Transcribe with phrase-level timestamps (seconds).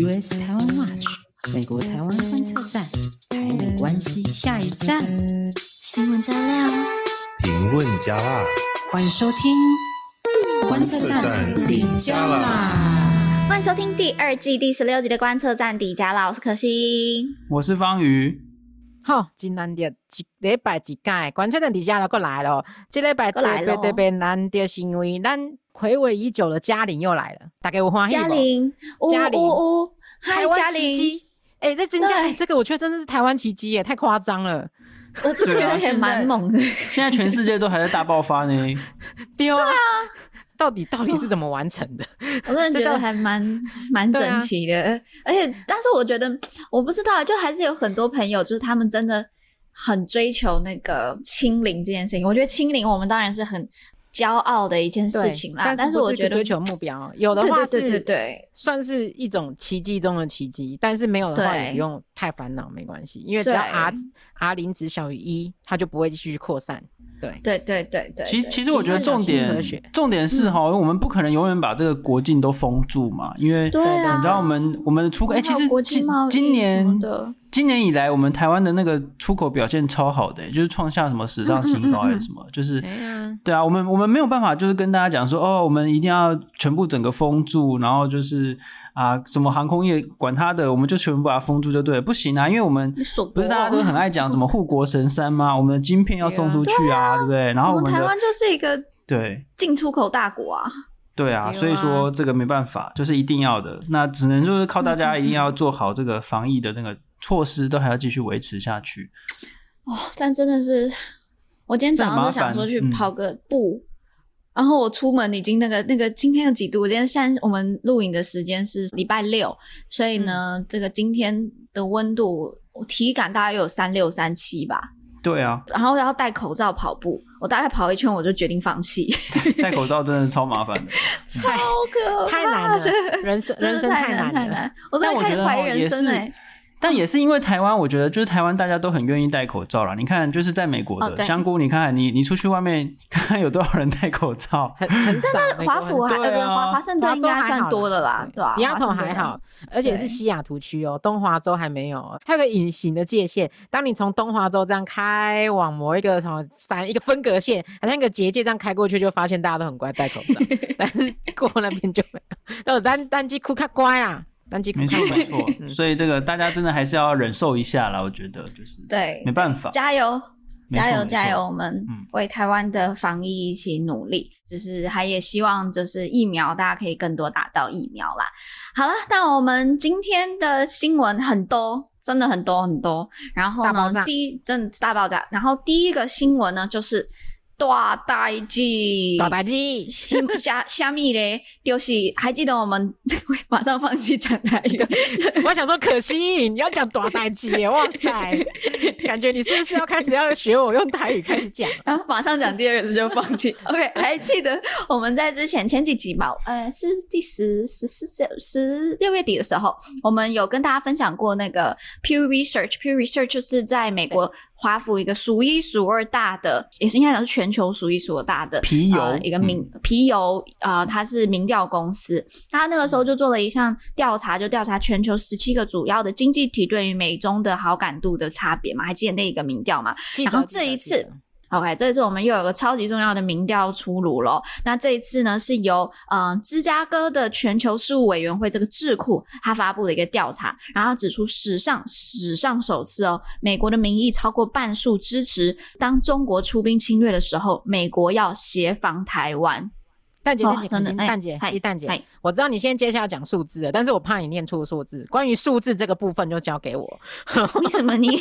[0.00, 1.06] US 台湾 Watch
[1.52, 2.84] 美国台湾观测站，
[3.30, 5.02] 台美关系下一站，
[5.56, 6.70] 新闻加料，
[7.42, 8.44] 评论加辣，
[8.92, 10.68] 欢迎收听。
[10.68, 18.47] 观测站底加辣，欢迎收听第二季第十六集的观测站底加辣，我是可心，我是方瑜。
[19.08, 22.62] 好，真难得，一礼拜一届，观测站底加辣过来了。
[22.90, 25.40] 这礼拜特别特别难得，是因为咱。
[25.72, 28.22] 暌违已久的嘉玲又来了，大家有欢喜吗？
[28.22, 28.72] 嘉玲，
[29.12, 29.40] 嘉玲，
[30.20, 31.22] 台湾奇迹，
[31.60, 32.32] 哎、欸，这真假？
[32.32, 34.68] 这个我觉得真的是台湾奇迹耶，太夸张了。
[35.22, 36.58] 我真的觉得也蛮猛的。
[36.58, 38.74] 现在全世界都还在大爆发呢。
[39.38, 39.56] 对啊，
[40.58, 42.04] 到底到底是怎么完成的？
[42.46, 43.42] 我真的觉得还蛮
[43.90, 44.82] 蛮神奇的。
[44.82, 46.28] 啊、而且，但是我觉得
[46.70, 49.24] 我不知道，就还是有很多朋友，就是他们真的
[49.72, 52.26] 很追求那个清零这件事情。
[52.26, 53.66] 我觉得清零，我们当然是很。
[54.10, 60.76] 骄傲的一件事情啦，但是我觉得追求目标有的话是，对对对，算是一种奇迹中的奇迹。
[60.80, 63.92] 但是没有的话也不用太烦恼，没关系，因为只要 R
[64.34, 66.82] R 零值小于一，它就不会继续扩散。
[67.20, 68.26] 对对对对对。
[68.26, 69.60] 其实其实我觉得重点
[69.92, 76.98] 重点是哈，因为我们不可能永远把这个国境都封住嘛，因为你知道我们我们的出口哎，其实今今年。
[77.50, 82.82] 今年以来，我们台湾的那个出口表现超好的，就是创下什么史上新高还是什么，就是，
[83.42, 88.56] 对啊，我们我们没有办法，就是跟大家讲说，哦，我们一定要全部整个封住，然后就是
[88.94, 92.94] 啊，什么航空业管他的，我们就全部把它封住就对了，不行啊，因为我们
[93.34, 95.56] 不是大家都很爱讲什么 护国神山吗？
[95.56, 97.52] 我们的晶片要送出去啊，对不对？
[97.54, 99.46] 然后我们台湾就是一个对。
[99.56, 100.70] 进出口大国啊，
[101.16, 106.96] 对啊，所以说这个没办法，就是一定要的，那只能就是靠大家一定要做好这个防疫的那个。
[107.20, 109.10] 措施都还要继续维持下去
[109.84, 110.90] 哦，但真的是，
[111.66, 113.82] 我今天早上就想说去跑个步，
[114.54, 116.86] 然后我出门已经那个那个今天有几度？
[116.86, 119.56] 今天现在我们录影的时间是礼拜六，
[119.88, 124.80] 所以呢，这个今天的温度我体感大概有三六三七吧。
[125.22, 129.12] 对啊，然后要戴口罩跑步，我大概跑一圈我就决定放弃。
[129.60, 130.92] 戴口罩真的超麻烦的，
[131.26, 131.48] 超
[131.92, 132.84] 可怕，太难了，
[133.22, 136.32] 人生人生太难太难，我真的开始怀疑人生哎。
[136.80, 139.94] 但也是因为台湾，我觉得就是台湾大家都很愿意戴口罩啦。
[139.94, 145.28] 你看，就是在美国的、哦、香菇，你看看你你出去外面看看有多少人戴口罩，很很少。
[145.66, 148.54] 华府还呃华华盛顿应该算多的啦，对吧？
[148.54, 149.38] 西雅图还好，
[149.70, 152.18] 而且是西雅图区哦，东华州还没有。
[152.24, 160.40] 还有个隐形的界限，当你从东华州这样开往某一个什么山，一个分隔线，好像一个结界这样开过去，就发现大家都很乖戴口罩，
[160.78, 162.56] 但是过那边就没有。
[162.64, 164.22] 但我单单机哭卡乖啦。
[164.50, 168.00] 没错没错，所以这个大家真的还是要忍受一下啦。
[168.00, 170.20] 我觉得就是对，没办法，加油，
[170.70, 171.46] 加油，加油！
[171.46, 178.24] 我们为台湾的防疫一起努力，就是还也希望就是疫苗大家可以更多打到疫苗啦。
[178.74, 183.08] 好了，那我们今天的新闻很多，真的很多很多。
[183.34, 185.26] 然后呢，第一真的大爆炸。
[185.30, 187.08] 然后第一个新闻呢，就是。
[187.58, 188.60] 大代志，
[189.18, 189.52] 大代志，
[190.38, 191.42] 虾虾米嘞？
[191.64, 192.94] 就是还记得我们
[193.50, 194.80] 马上放弃讲台语。
[195.44, 198.46] 我想说，可惜你要讲大代志， 哇塞，
[199.04, 201.68] 感觉你是不是要开始要学我用台语开始讲？
[201.84, 203.54] 然 后马上讲第二个字就放弃。
[203.64, 204.56] OK，还记得
[204.88, 206.28] 我们在之前前几集嘛？
[206.46, 208.06] 呃，是第十、十四、
[208.38, 214.32] 十六月底的时候，我们有跟大家分享过那个 Pew Research，Pew Research 就是在美国。
[214.60, 229.94] 华府一个数一数二大的，也是应该讲是全球数一数二大的皮尤、呃、一个民、嗯、皮尤啊，它是民调公司，他那个时候就做了一项调查，就调查全球十七个主要的经济体对于美中的好感度的差别嘛，还记得那一个民调嘛？
[230.24, 231.08] 然后这一次。
[231.50, 234.42] OK，这一次我们又有个超级重要的民调出炉了。
[234.64, 249.70] 那这一次呢，是由呃芝加哥的全球事务委员会这个智库，他发布的一个调查，然后指出史上史上首次哦，美国的民意超过半数支持，当中国出兵侵略的时候，美国要协防台湾。
[250.34, 255.06] 蛋姐，真的，蛋姐，一，蛋姐，我知道你现在接下来讲数字了，但是我怕你念错数字。
[255.08, 257.00] 关于数字这个部分，就交给我。
[257.62, 258.08] 为什么你？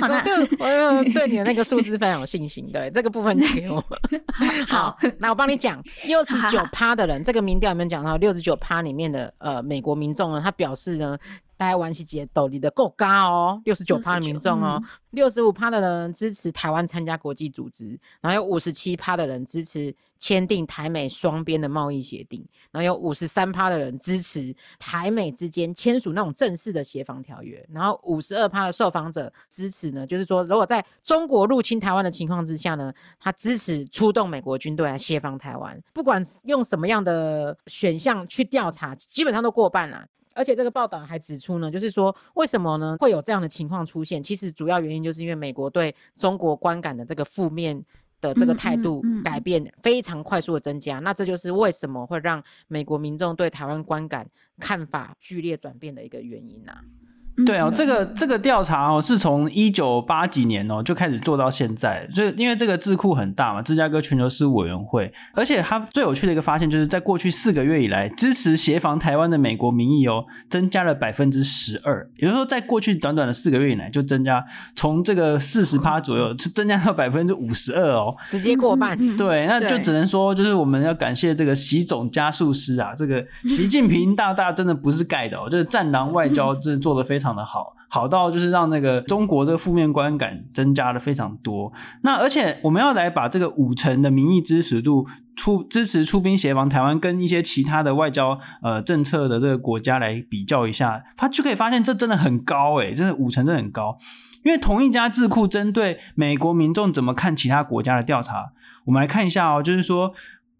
[0.00, 2.70] 我对，我对你的那个数字非常有信心。
[2.72, 3.84] 对，这个部分交给我。
[4.68, 11.16] 好，那我帮你讲，六十九趴的人，这个民调里面讲到六十九趴里面的呃美国民众呢，他表示呢。
[11.58, 35.80] 台湾是节斗离得够高哦，六十九趴的民众哦，六十五趴的人支持台湾参加国际组织，然后有五十七趴的人支持签订台美双边的贸易协定，然后有五十三趴的人支持台美之间签署那种正式的协防条约，然后五十二趴的受访者支持持呢，就是说，如果在中国入侵台湾的情况之下呢，他支持出动美国军队来协防台湾。
[35.92, 40.04] 不管用什么样的选项去调查，基本上都过半了。
[40.38, 44.22] 而且这个报道还指出呢，就是说为什么呢会有这样的情况出现？
[44.22, 47.84] 其实主要原因就是因为美国对中国观感的这个负面
[48.20, 51.00] 的这个态度改变非常快速的增加。
[51.00, 54.24] 那这就是为什么会让美国民众对台湾观感
[54.60, 56.84] 看法剧烈转变的一个原因呐、啊。
[57.46, 74.44] 对哦，这个这个调查哦，是从一九八几年哦就开始做到现在，就因为这个智库很大嘛，芝加哥全球事务委员会，而且它最有趣的一个发现，就是在过去四个月以来，支持协防台湾的美国民意哦，增加了百分之十二，也就是说，在过去短短的四个月以来，就增加
[74.74, 78.98] 从这个四十趴左右，是增加到百分之五十二哦，直接过半。
[79.16, 87.27] 对，那就只能说，就是我们要感谢这个习总加速师啊，这个习近平大大真的不是盖的哦，就是战狼外交， 这做的非常。
[87.34, 91.72] 的好，好到就是让那个中国这个负面观感增加了非常多。
[92.02, 103.98] 那而且我们要来把这个五成的民意支持度出支持出兵协防台湾，跟一些其他的外交呃政策的这个国家来比较一下，他就可以发现这真的很高诶，真的五成真的很高。
[104.44, 108.52] 因为同一家智库针对美国民众怎么看其他国家的调查，
[108.86, 110.12] 我们来看一下哦，就是说。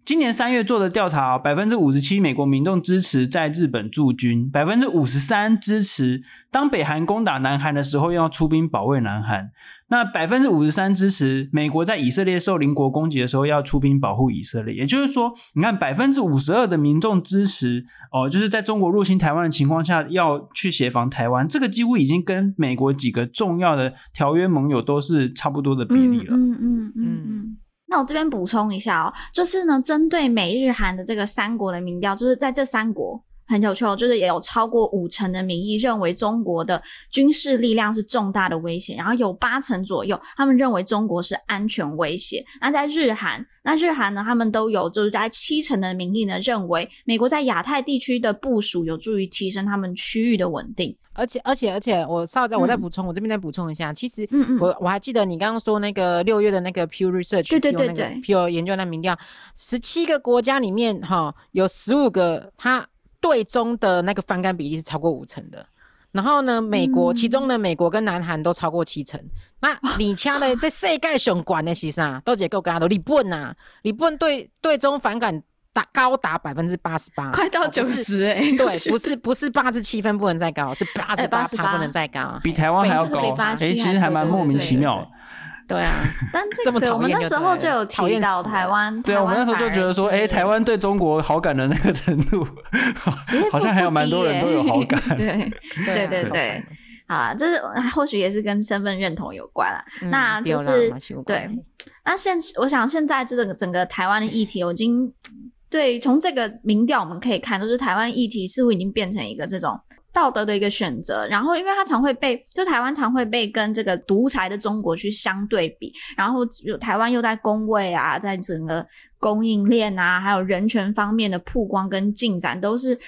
[0.08, 9.50] 今年三月做的调查，百分之五十七美国民众支持在日本驻军，百分之五十三支持当北韩攻打南韩的时候要出兵保卫南韩。
[9.88, 14.74] 那百分之五十三支持美国在以色列受邻国攻击的时候要出兵保护以色列。
[14.74, 26.34] 也就是说，你看百分之五十二的民众支持哦，就是在中国入侵台湾的情况下要去协防台湾，这个几乎已经跟美国几个重要的条约盟友都是差不多的比例了。
[26.34, 26.92] 嗯嗯嗯嗯。
[26.96, 27.56] 嗯嗯
[27.90, 36.80] 那我这边补充一下哦，就是呢，针对美日韩的这个三国的民调，就是在这三国很有趣哦，就是也有超过五成的民意认为中国的
[37.10, 42.44] 军事力量是重大的威胁，然后有八成左右他们认为中国是安全威胁。
[42.60, 50.96] 那在日韩，那日韩呢，他们都有就是在七成的民意呢认为美国在亚太地区的部署有助于提升他们区域的稳定。
[51.14, 59.18] 而且而且而且，我稍后再我再补充，嗯、我这边再补充一下，其实我，嗯嗯我还记得你刚刚说那个六月的那个 Pew Research，对对对对，Pew 研究那民调，
[59.56, 62.86] 十七个国家里面哈，有十五个，它
[63.20, 65.66] 对中的那个反感比例是超过五成的。
[66.12, 69.20] 然后呢，美国、嗯、其中呢，美国跟南韩都超过七成。
[69.60, 72.20] 那你掐的在世界上管的是啥？
[72.24, 75.42] 都结构跟他都日本呐，日本对对中反感
[75.72, 75.86] 达。
[75.92, 78.40] 高达百分之八十八，快到九十哎！
[78.56, 83.20] 对，不是不是八十七分不能再高，是八十八趴不能再高，比台湾还要高。
[83.36, 85.08] 哎，其实还蛮莫名其妙。
[85.68, 85.92] 对啊，
[86.32, 92.42] 但这个我们那时候就有提到台湾，对啊，我们那时候就觉得说，哎，台湾对中国好感的那个程度，
[93.52, 95.00] 好像还有蛮多人都有好感。
[95.16, 95.52] 对
[95.84, 96.64] 对对对，
[97.06, 97.60] 啊，就是
[97.94, 99.84] 或许也是跟身份认同有关了。
[100.10, 100.90] 那就是
[101.26, 101.48] 对，
[102.04, 105.12] 那现我想现在这个整个台湾的议题，我已经。
[105.70, 109.78] 对，从这个民调我们可以看，就是台湾议题似乎已经变成一个这种
[110.12, 111.26] 道德的一个选择。
[111.28, 115.92] 然后，因为他常会被，就台湾常会被跟这个独裁的中国去相对比。
[116.16, 116.44] 然后，
[116.80, 118.86] 台湾又在工位啊，在整个
[119.18, 122.98] 供应链啊，还有人权方面的曝光跟进展，都是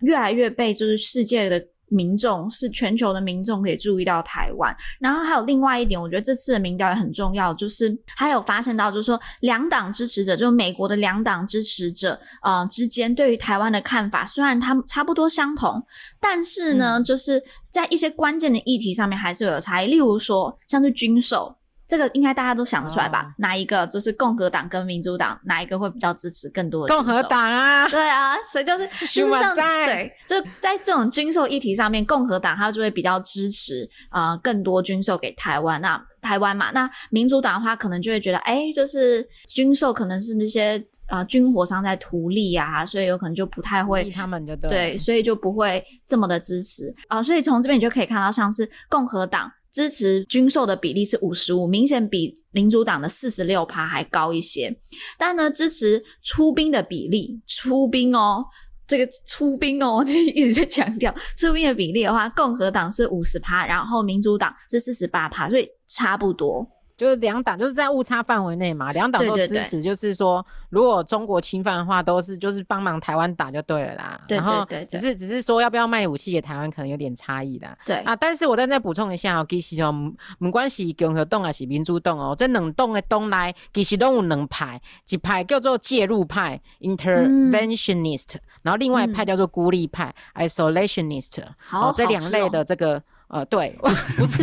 [0.00, 1.64] 越来越被就是世界的。
[1.90, 15.84] 民众是全球的民众可以注意到台湾，然后还有另外一点，我觉得这次的民调也很重要，就是还有发现到，就是说两党支持者，就是美国的两党支持者，呃之间对于台湾的看法，虽然他们差不多相同，
[16.20, 21.57] 但是呢，嗯、就是在一些关键的议题上面还是有差异，例如说像是军售。
[21.88, 23.22] 这个应该大家都想得出来吧？
[23.22, 26.94] 哦、哪一个就是共和党跟民主党哪一个会比较支持更多的？
[26.94, 35.80] 共和党啊，对啊，所以就是 事实上对，就在这种军售议题上面，共和党他就会比较支持啊、呃、更多军售给台湾。
[35.80, 40.76] 那台湾嘛，那民主党的话可能就会觉得，哎，就是军售可能是那些
[41.06, 47.22] 啊、呃、军火商在图利啊，所以有可能就不太会他们就对，对，所以就不会这么的支持啊、呃。
[47.22, 49.50] 所以从这边你就可以看到，像是共和党。
[49.72, 54.76] 支持军售的比例是五十五，明显比民主党的四十六趴还高一些。
[55.18, 58.44] 但呢，支持出兵的比例，出兵哦，
[58.86, 66.66] 这个出兵哦，这 一直在强调出兵的比例的话，共和党是五十趴，然后民主党是四十八趴，所以差不多。
[66.98, 74.20] 就是两党就是在误差范围内嘛，两党都支持，就是说如果中国侵犯的话，都是就是帮忙台湾打就对了啦。
[74.26, 77.78] 对对对，只是只是说要不要卖武器给台湾，可能有点差异啦。
[77.86, 79.94] 对啊，但是我再再补充一下哦，其实哦，
[80.40, 91.44] 不管是共和党还是民主党哦，这两党的党内其实都有两派，一派叫做介入派 （interventionist），然后另外一派叫做孤立派 （isolationist）。
[91.62, 93.00] 好，这两类的这个。
[93.28, 94.42] 呃，对，不是 不是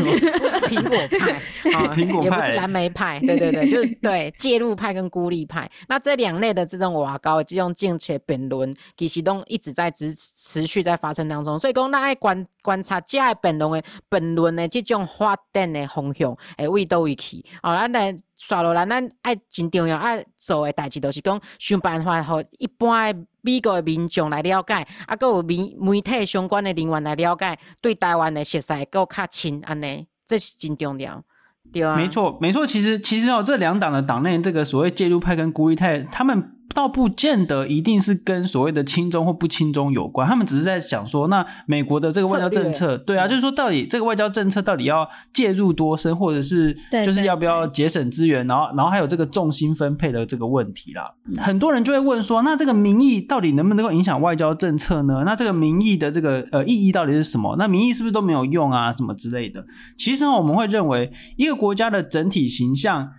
[0.67, 1.41] 苹果派，
[1.95, 5.69] 苹果派，也不是蓝莓派，对对对，就是 对介入派跟孤立派。
[5.87, 11.57] 那这两类的这种瓦高这种政策辩论，其实都一直在持持续在发生当中。
[11.57, 17.43] 所以讲，咱爱观观察这样辩论的本轮的这种发展的方向，诶，为倒位去。
[17.63, 18.15] 哦，咱来
[18.47, 31.23] 刷落来，咱爱真重要爱做诶代志，就是讲想办法互一般诶美国诶民众来了解，啊，搁有媒媒体相关诶人员来了解，对台湾诶熟悉搁较亲，安尼，这是真重要，
[31.73, 31.95] 对啊。
[31.95, 32.67] 没错，没错。
[32.67, 36.51] 其实，其实哦，这两党的党内这个所谓介入派跟孤立派，他们。
[36.73, 51.13] 倒不见得一定是跟所谓的亲中或不亲中有关，他们只是在想说，那美国的这个外交政策，对啊，就是说到底这个外交政策到底要介入多深，或者是就是要不要节省资源，然后然后还有这个重心分配的这个问题啦。
[51.37, 55.23] 很多人就会问说，那这个民意到底能不能够影响外交政策呢？
[55.25, 57.55] 那这个民意的这个呃意义到底是什么？
[57.57, 58.91] 那民意是不是都没有用啊？
[58.91, 59.65] 什么之类的？
[59.97, 63.11] 其实我们会认为，一个国家的整体形象。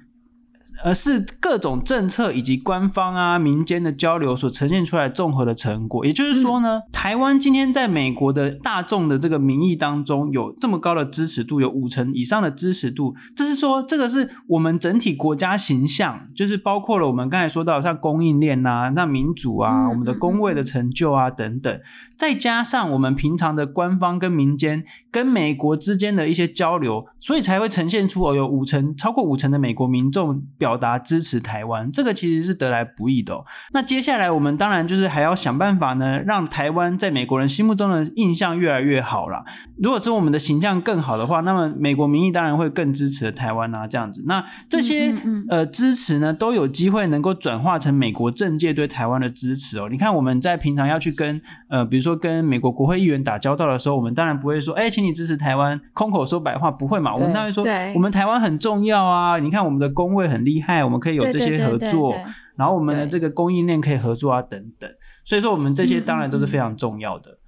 [0.84, 6.04] 而是各种政策以及官方啊、民间的交流所呈现出来综合的成果。
[6.04, 21.80] 也就是说呢，台湾今天在美国的大众的这个民意当中有这么高的支持度，有五成以上的支持度，这是说这个是我们整体国家形象，就是包括了我们刚才说到像供应链呐、那民主啊、我们的工位的成就啊等等，
[22.18, 30.65] 再加上我们平常的官方跟民间跟美国之间的一些交流，所以才会呈现出哦，有五成超过五成的美国民众表。
[30.66, 33.44] 表达支持台湾，这个其实是得来不易的哦。
[33.72, 39.44] 那接下来我们当然就是还要想办法呢，让台湾在美国人心目中的印象越来越好啦。
[39.80, 44.24] 如果说我们的形象更好的话，那么美国民意当然会更支持台湾啊，这样子。
[44.26, 49.88] 那这些嗯嗯嗯呃支持呢，都有机会能够转化成美国政界对台湾的支持哦。
[49.88, 57.14] 你看我们在平常要去跟呃，比如说跟美国国会议员打交道的时候，我们当然不会说，哎，请你支持台湾，空口说白话不会嘛。
[57.14, 59.38] 我们当然说，我们台湾很重要啊。
[59.38, 60.84] 你看我们的工位很厉害。
[60.84, 64.90] 我们可以有这些合作，对对对对对，然后我们的这个供应链可以合作啊，等等。
[65.24, 67.38] 所以说，我们这些当然都是非常重要的。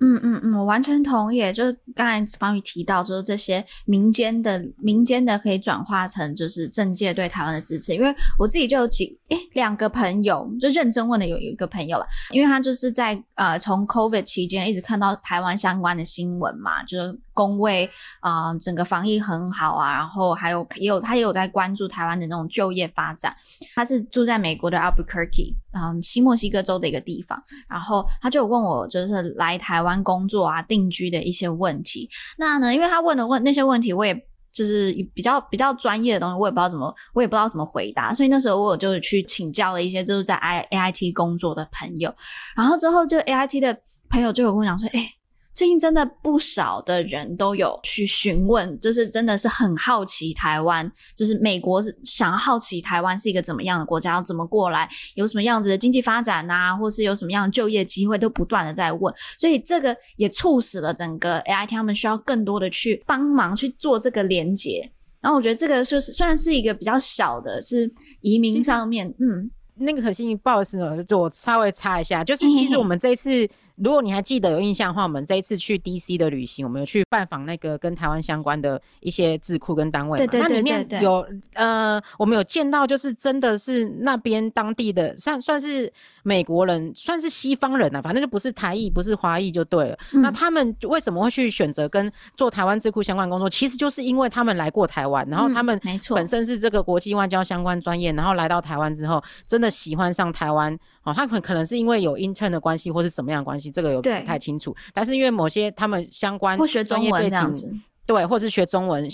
[0.00, 1.52] 嗯嗯嗯，我完全同意。
[1.52, 7.92] 就是刚才方宇提到，就是这些民间的、民间的可以转化成就是政界对台湾的支持。
[7.94, 17.18] 因为我自己就有几诶两个朋友，就认真问的有一个朋友了，因为他就是在呃从 COVID 期间一直看到台湾相关的新闻嘛，就是。
[17.38, 23.32] 工位啊，整个防疫很好啊，然后还有也有他也有在关注台湾的那种就业发展。
[23.76, 27.40] 他是住在美国的 Albuquerque，嗯，西墨西哥州的一个地方。
[27.68, 32.10] 然后他就问我，就是来台湾工作啊、定居的一些问题。
[32.38, 34.12] 那呢，因为他问的问那些问题，我也
[34.52, 38.12] 就是比较比较专业的东西，我也不知道怎么，我也不知道怎么回答。
[38.12, 42.12] 所以那时候我就去请教了一些就是在 I AIT 工作的朋友。
[42.56, 43.78] 然后之后就 AIT 的
[44.10, 45.14] 朋友就有跟我讲说，哎。
[45.58, 64.88] 最近真的不少的人都有去询问，就是真的是很好奇台湾，就是美国是想要好奇台湾是一个怎么样的国家，要怎么过来，有什么样子的经济发展啊，或是有什么样的就业机会，都不断的在问，所以这个也促使了整个 AIT 他们需要更多的去帮忙去做这个连接。
[65.20, 73.48] 然后我觉得这个就是虽然是一个比较小的，是移民上面，嗯，那个可信不好意思呢，就我稍微插一下，就是其实我们这一次。
[73.82, 80.26] 如果你还记得有印象的话，我们这一次去 DC 的旅行，我们有去拜访那个跟台湾相关的一些智库跟单位嘛。
[80.26, 80.48] 对对对。
[80.48, 85.92] 那里面有呃，我们有见到，就是真的是那边当地的，算算是
[86.22, 89.98] 美国人，算是西方人啊，反正就不是台裔，不是华裔就对了。
[90.12, 90.22] 嗯。
[90.22, 93.48] 那他们为什么会去选择跟做台湾智库相关工作？
[93.48, 100.76] 其实就是因为他们来过台湾，然后他们没错，本身是这个国际外交相关专业，然后来到台湾之后，真的喜欢上台湾。
[101.08, 103.70] 哦，他可可能是因为有 intern 的关系，或是什么样的关系。
[103.70, 109.06] 这个有不太清楚，但是因为某些他们相关专业背景，对，或是学中文，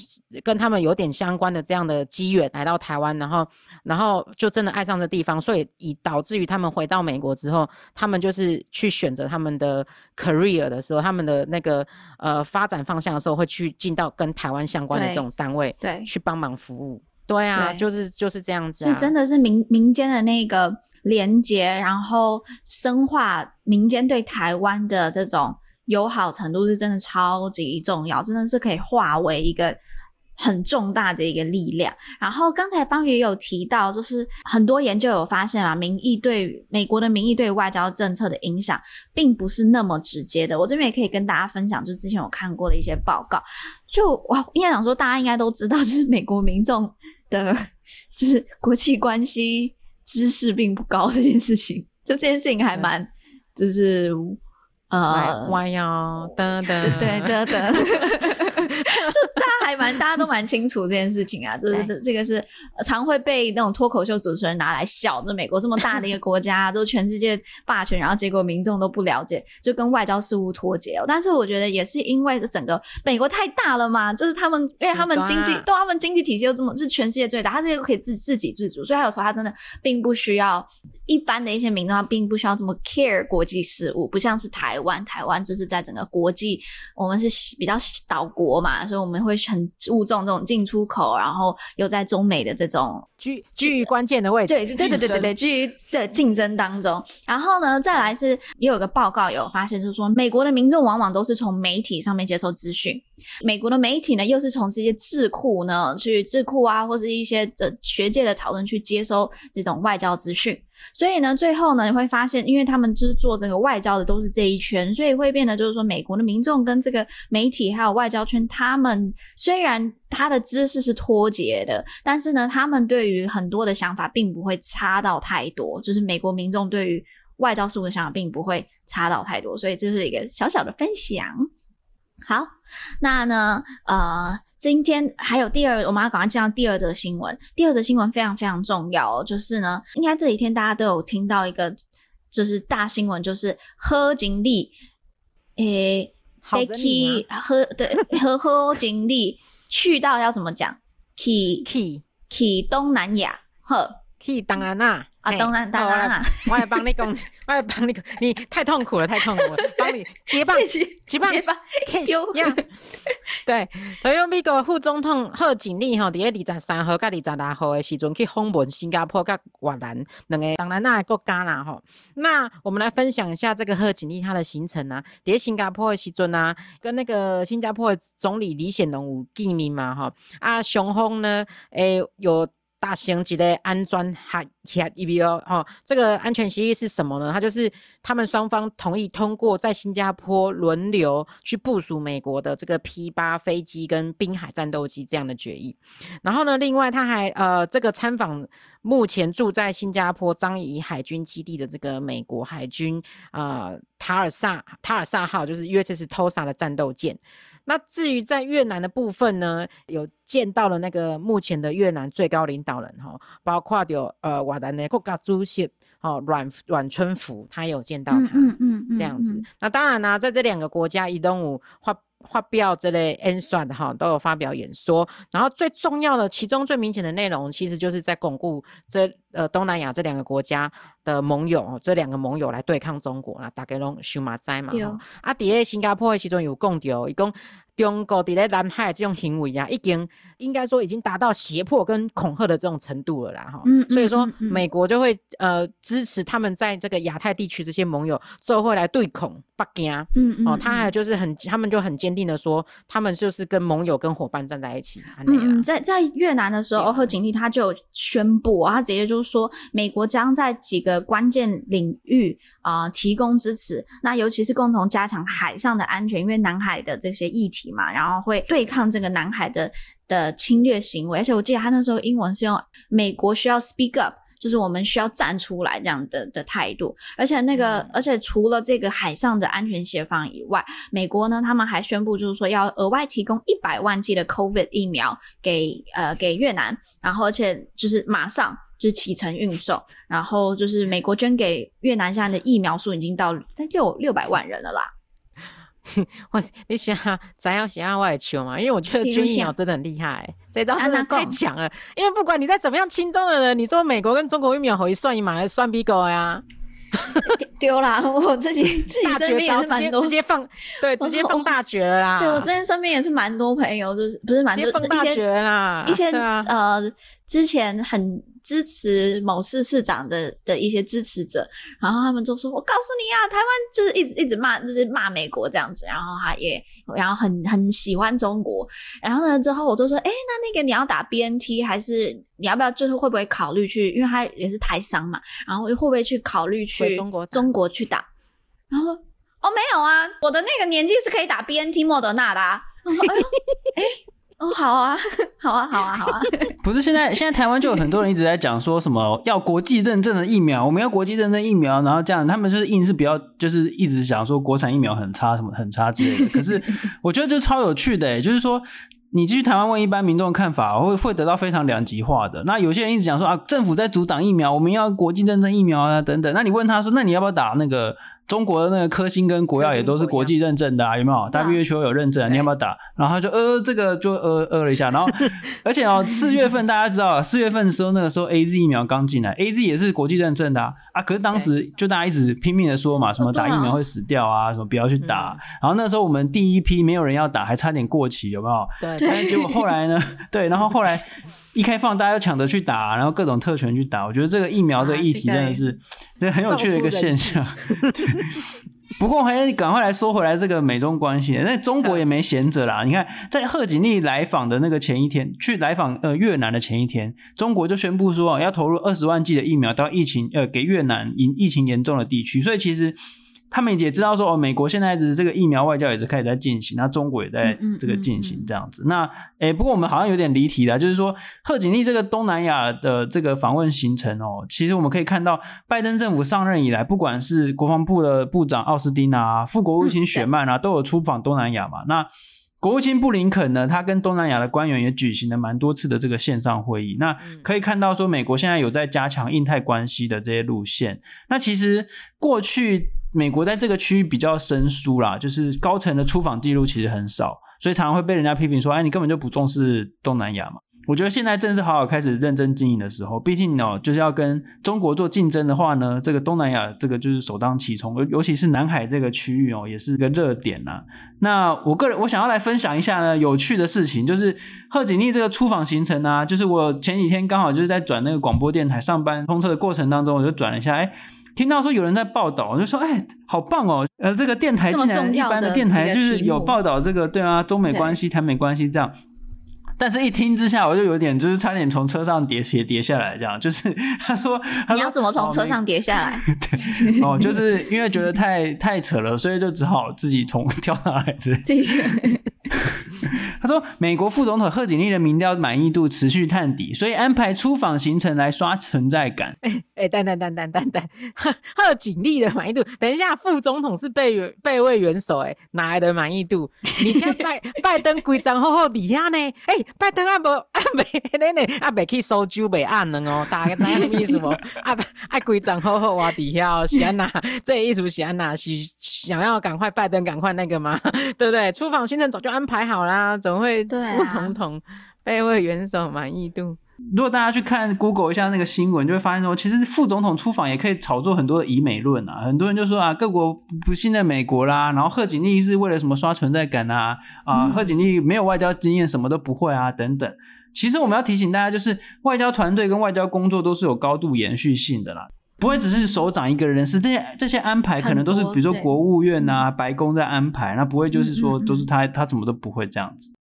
[0.45, 3.47] 跟他们有点相关的这样的机缘来到台湾，然后，
[3.83, 9.85] 然后就真的爱上这地方，所以以导致于他们回到美国之后，他们就是去选择他们的
[10.17, 11.85] career 的时候，他们的那个
[12.19, 17.03] 呃发展方向的时候，会去进到跟台湾相关的这种单位，对，去帮忙服务。
[17.27, 25.55] 对啊，对就是就是这样子啊，所以真的是民民间的那个连接，然后深化民间对台湾的这种
[25.87, 29.77] 友好程度是真的超级重要，真的是可以化为一个
[30.37, 31.95] 很重大的一个力量。
[32.21, 38.81] 然后刚才方宇也有提到，就是很多研究有发现啊，民意对美国的民意对外交政策的影响，
[39.13, 40.59] 并不是那么直接的。
[40.59, 43.43] 我这边也可以跟大家分享，就之前有看过的一些报告。
[43.87, 46.93] 就哇，应该讲说，大家应该都知道，就是美国民众
[47.31, 47.57] 的，
[48.17, 49.75] 就是国际关系
[50.05, 51.87] 知识并不高这件事情。
[52.05, 53.07] 就这件事情还蛮，
[53.57, 54.13] 就是
[54.91, 62.45] 呃，弯腰，噔 噔，对对对 就大家还蛮，大家都蛮清楚这件事情啊，就是这个是
[62.85, 65.23] 常会被那种脱口秀主持人拿来笑。
[65.23, 71.05] 就美国这么大的一个国家， 都全世界霸权，然后结果民众都不了解，就跟外交事务脱节哦。
[71.07, 79.53] 但是我觉得也是因为整个美国太大了嘛，就是他们，因为他们经济，对他们经济体系又这么是全世界最大，他这些可以自自给自足，所以他有时候他真的
[79.83, 80.67] 并不需要
[81.07, 86.61] 一般的一些民众，他并不需要这么 care 国际事务，不像是台湾，台湾就是在整个国际，
[86.97, 87.29] 我们是
[87.59, 87.77] 比较
[88.09, 88.87] 岛国嘛。
[88.87, 97.03] 所以我们会很注重这种进出口，然后又在中美的这种居居于关键的位置，对对对对对对，居于的竞争当中。
[97.27, 103.01] 然后呢，再来是也有个报告有发现，就是说美国的民众往往都是从媒体上面接受资讯，
[103.43, 110.61] 美国的媒体呢又是从这些智库呢去智库啊，或是一些这学界的讨论去接收这种外交资讯。
[110.93, 127.05] 所以呢，最后呢，你会发现，因为他们就是做这个外交的，都是这一圈，所以会变得就是说，美国的民众跟这个媒体还有外交圈，他们虽然他的知识是脱节的，但是呢，他们对于很多的想法并不会差到太多，就是美国民众对于
[127.39, 131.27] 外交事务的想法并不会差到太多，所以这是一个小小的分享。
[132.27, 132.47] 好，
[133.01, 134.39] 那呢，呃。
[134.65, 137.39] 今天还有第二，我们要赶快进到第二则新闻。
[137.55, 141.77] 第二则新闻非常非常重要，哦就是呢，应该这几天大家都有听到一个，
[142.31, 144.73] 就是大新闻，就是贺锦丽，
[145.57, 150.75] 诶，飞去贺对贺贺锦丽去到要怎么讲？
[151.15, 153.87] 去去去东南亚，呵，
[154.19, 155.07] 去东南亚。
[155.21, 156.23] 啊，东南大南啊！
[156.51, 157.15] 我来帮你讲，
[157.47, 160.57] 我来帮你，你太痛苦了，太痛苦了， 帮你接棒，
[161.07, 161.57] 接棒，接棒，
[162.07, 162.57] 丢呀！
[163.45, 163.69] 对，
[164.01, 171.83] 所以美国副总统贺锦丽吼，伫个二十三号甲二十六号的时阵去访问新加坡甲越南两个东南亚的国家啦吼。
[172.15, 180.13] 那我们来分享一下这个贺锦丽她的行程啊，伫个新加坡的时阵啊，跟那个新加坡的总理李显龙有见面嘛吼。
[180.41, 182.49] 啊，双方呢，诶、欸、有。
[182.85, 187.33] 大型级的安全协协议哦，哈，这个安全协议是什么呢？
[187.33, 187.71] 它就是
[188.03, 195.75] 他们双方同意通过在新加坡轮流去部署美国的这个 P 八飞机跟滨海战斗机这样的决议。
[196.23, 198.47] 然后呢，另外他还呃，这个参访
[198.83, 207.19] 目前住在新加坡樟宜海军基地的这个美国海军啊、呃、塔尔萨塔尔萨号，就是 USS Tosa 的战斗舰。
[207.65, 215.69] 那至于在越南的部分呢，有见到了那个目前的越南最高领导人哈，包括有呃瓦达内国家主席
[216.01, 219.43] 哦阮阮春福，他有见到他，嗯嗯，这样子。
[219.61, 221.99] 那当然呢、啊，在这两个国家移动五发
[222.29, 225.09] 发表这类演说的哈，都有发表演说。
[225.31, 230.71] 然后最重要的，其中最明显的内容，其实就是在巩固这呃东南亚这两个国家
[231.05, 234.73] 的盟友，这两个盟友来对抗中国啦，大概拢修马灾嘛。
[234.83, 237.33] 哦、啊，底下新加坡的时阵有讲到，伊讲
[237.77, 240.09] 中国伫咧南海这种行为啊，已经
[240.39, 243.51] 应该说已经达到胁迫跟恐吓的这种程度了啦。
[243.53, 249.93] 哈、嗯，所以说美国就会呃支持他们在这个亚太地区这些盟友，最后会来对恐北京。
[250.15, 250.47] 嗯嗯。
[250.47, 255.03] 哦，他还就是很，他们就很坚定的说，他们就是跟盟友跟伙伴站在一起。
[255.27, 269.71] 嗯，在在越南的时候，贺锦丽他就宣布，他直接就是说，美国将在几个关键领域啊、呃、提供支持，那尤其是共同加强海上的安全，因为南海的这些议题嘛，然后会对抗这个南海的
[270.09, 271.19] 的侵略行为。
[271.19, 276.95] 而且我记得他那时候英文是用“美国需要 speak up”，就是我们需要站出来这样的的态度。
[277.17, 288.57] 而且那个，嗯、而且除了这个海上的安全协防以外，美国呢，他们还宣布就是说要额外提供一百万剂的 COVID 疫苗给呃给越南，然后而且就是马上。
[288.77, 293.33] 就是启程运送，然后就是美国捐给越南现在的疫苗数已经到
[293.71, 294.83] 六六百万人了啦。
[296.33, 296.97] 我你想
[297.37, 301.71] 咱要想要我也求嘛，因为我觉得军鸟真的很厉害，这招真的太强了。
[301.97, 306.43] 因为不管你在怎么样轻中的人，你说美国跟中国疫苗可以算一码，还算比狗呀？
[307.59, 308.01] 丢啦！
[308.03, 310.49] 我自己 自己身边也是蛮多，直接放
[310.81, 312.19] 对，直接放大绝了啦。
[312.21, 316.83] 对我之前身边也是蛮多朋友，就是不是蛮多放大绝啦，一些呃
[317.27, 318.23] 之前很。
[318.45, 321.49] 支持某市市长的的一些支持者，
[321.81, 326.63] 然后他们就说：“我告诉你啊，台湾就是一直一直骂，就是骂美国这样子。”然后他也，
[326.95, 328.69] 然后很很喜欢中国。
[329.01, 332.71] 然后呢，之后我就说：“哎，那那个你要打 BNT 还是你要不要？
[332.71, 333.91] 就是会不会考虑去？
[333.93, 338.07] 因为他也是台商嘛，然后会不会去考虑去中国中国去打？”
[338.69, 338.95] 然后说
[339.41, 343.23] ：“哦，没有啊，我的那个年纪是可以打 BNT 莫德纳的啊。”然后：“哎呦，
[343.77, 343.83] 哎。”
[344.39, 344.97] 哦， 好啊，
[345.41, 346.21] 好啊，好啊，好啊。
[346.63, 356.29] 不是现在，现在台湾就有很多人一直在讲说什么要国际认证的疫苗，我们要国际认证疫苗，然后这样，他们就是硬是不要，就是一直想说国产疫苗很差，什么很差之类的。
[356.29, 356.63] 可是
[357.03, 358.63] 我觉得就超有趣的，欸，就是说。
[359.17, 362.43] 你去台湾问一般民众的看法，会会得到非常两极化的。
[362.47, 366.35] 那有些人一直讲说啊，政府在阻挡疫苗，我们要国际认证疫苗啊等等。
[366.35, 367.95] 那你问他说，那你要不要打那个？
[368.27, 372.77] 中国的那个科兴跟国药也都是国际认证的啊，有没有？WHO 有认证，你要不要打？
[372.97, 375.07] 然后他就呃，这个就呃呃了一下，然后
[375.63, 385.37] 而且哦，四月份大家知道，四月份的时候那个时候 AZ 疫苗刚进来，AZ 也是国际认证的啊，啊，可是当时就大家一直拼命的说嘛，什么打疫苗会死掉啊，什么不要去打。
[385.61, 388.67] 然后那时候我们第一批没有人要打，还差点过期，有没有？
[388.81, 389.07] 对。
[389.07, 389.99] 但是结果后来呢？
[390.33, 391.05] 对，然后后来。
[391.55, 394.05] 一开放，大家都抢着去打，然后各种特权去打。
[394.07, 395.79] 我觉得这个疫苗这个议题真的是，
[396.21, 397.47] 这很有趣的一个现象。
[398.99, 402.85] 不过还是赶快来说回来，这个美中关系，那中国也没闲着啦。
[402.85, 412.43] 你看，在贺锦丽来访的那个前一天，去来访呃越南的前一天，中国就宣布说要投入二十万剂的疫苗到疫情呃给越南疫疫情严重的地区。
[412.43, 412.95] 所以其实。
[413.55, 418.83] 他们也知道说哦，美国现在的这个疫苗外交也是开始在进行，那中国也在这个进行这样子。
[418.83, 419.05] 嗯嗯嗯、那
[419.39, 421.15] 诶、欸，不过我们好像有点离题了，就是说
[421.45, 431.85] 贺锦丽这个东南亚的这个访问行程哦，其实我们可以看到，拜登政府上任以来，不管是国防部的部长奥斯汀啊，副国务卿雪曼啊，都有出访东南亚嘛。
[431.87, 432.05] 那
[432.59, 436.97] 国务卿布林肯呢，他跟东南亚的官员也举行了蛮多次的这个线上会议。
[436.99, 441.01] 那可以看到说，美国现在有在加强印太关系的这些路线。
[441.29, 441.87] 那其实
[442.19, 442.91] 过去。
[443.15, 453.19] 美国在这个区域比较生疏啦，就是高层的出访记录其实很少，所以常常会被人家批评说：“哎，你根本就不重视东南亚嘛。”我觉得现在正是好好开始认真经营的时候。
[453.19, 460.83] 毕竟哦，就是要跟中国做竞争的话呢，这个东南亚这个就是首当其冲，尤尤其是南海这个区域哦，也是个热点呐。
[461.21, 464.37] 那我个人我想要来分享一下呢有趣的事情，就是
[464.69, 470.93] 贺锦丽这个出访行程啊，就是我前几天刚好就是在转那个广播电台上班通车的过程当中，我就转了一下，哎。
[471.35, 473.87] 听到说有人在报道，我就说，哎，好棒哦！
[473.99, 478.93] 呃，这个电台竟然一般的电台就是有报道这个，对啊，中美关系、台美关系这样。
[479.77, 483.41] 但是，一听之下，我就有点就是差点从车上跌鞋跌下来，这样。
[483.41, 486.17] 就是他说，他说你要怎么从车上跌下来？
[486.41, 491.35] 对哦，就是因为觉得太太扯了，所以就只好自己从 跳上来这。
[491.45, 491.67] 这个。
[493.45, 499.37] 他说，美国副总统贺锦丽的民调满意度持续探底，所以安排出访行程来刷存在感。
[499.43, 500.83] 哎哎，等等等等等等，
[501.15, 506.51] 贺贺锦丽的满意度，等一下，副总统是备备位元首，哎，哪来的满意度？
[506.83, 509.19] 你看拜拜登规章好好底下呢？
[509.45, 510.83] 哎，拜登阿伯阿美
[511.19, 514.29] 呢呢阿伯去收酒未按呢哦，大家知影什么意思不？
[514.63, 514.75] 阿
[515.11, 517.11] 阿规章好好哇底下哦，是安娜，
[517.45, 520.81] 这意思是安娜是想要赶快拜登赶快那个吗？
[521.19, 521.53] 对不对？
[521.53, 524.61] 出访行程早就安排好啦，怎么会副总统
[525.03, 526.57] 被位元首满意度？
[526.95, 532.23] 如果大家去看 Google 一下那个新闻，就会发现说，其实副总统出访也可以炒作很多的以美论啊。
[532.25, 533.33] 很多人就说啊，各国
[533.65, 536.97] 不信任美国啦，然后贺锦丽是为了什么刷存在感啊？
[537.25, 540.13] 啊，贺锦丽没有外交经验，什么都不会啊，等等。
[540.53, 553.13] 其实我们要提醒大家，就是外交团队跟外交工作都是有高度延续性的啦，不会只是首长一个人，是这些这些安排可能都是比如说国务院啊、白宫在安排，那不会就是说都是他他怎么都不会这样子。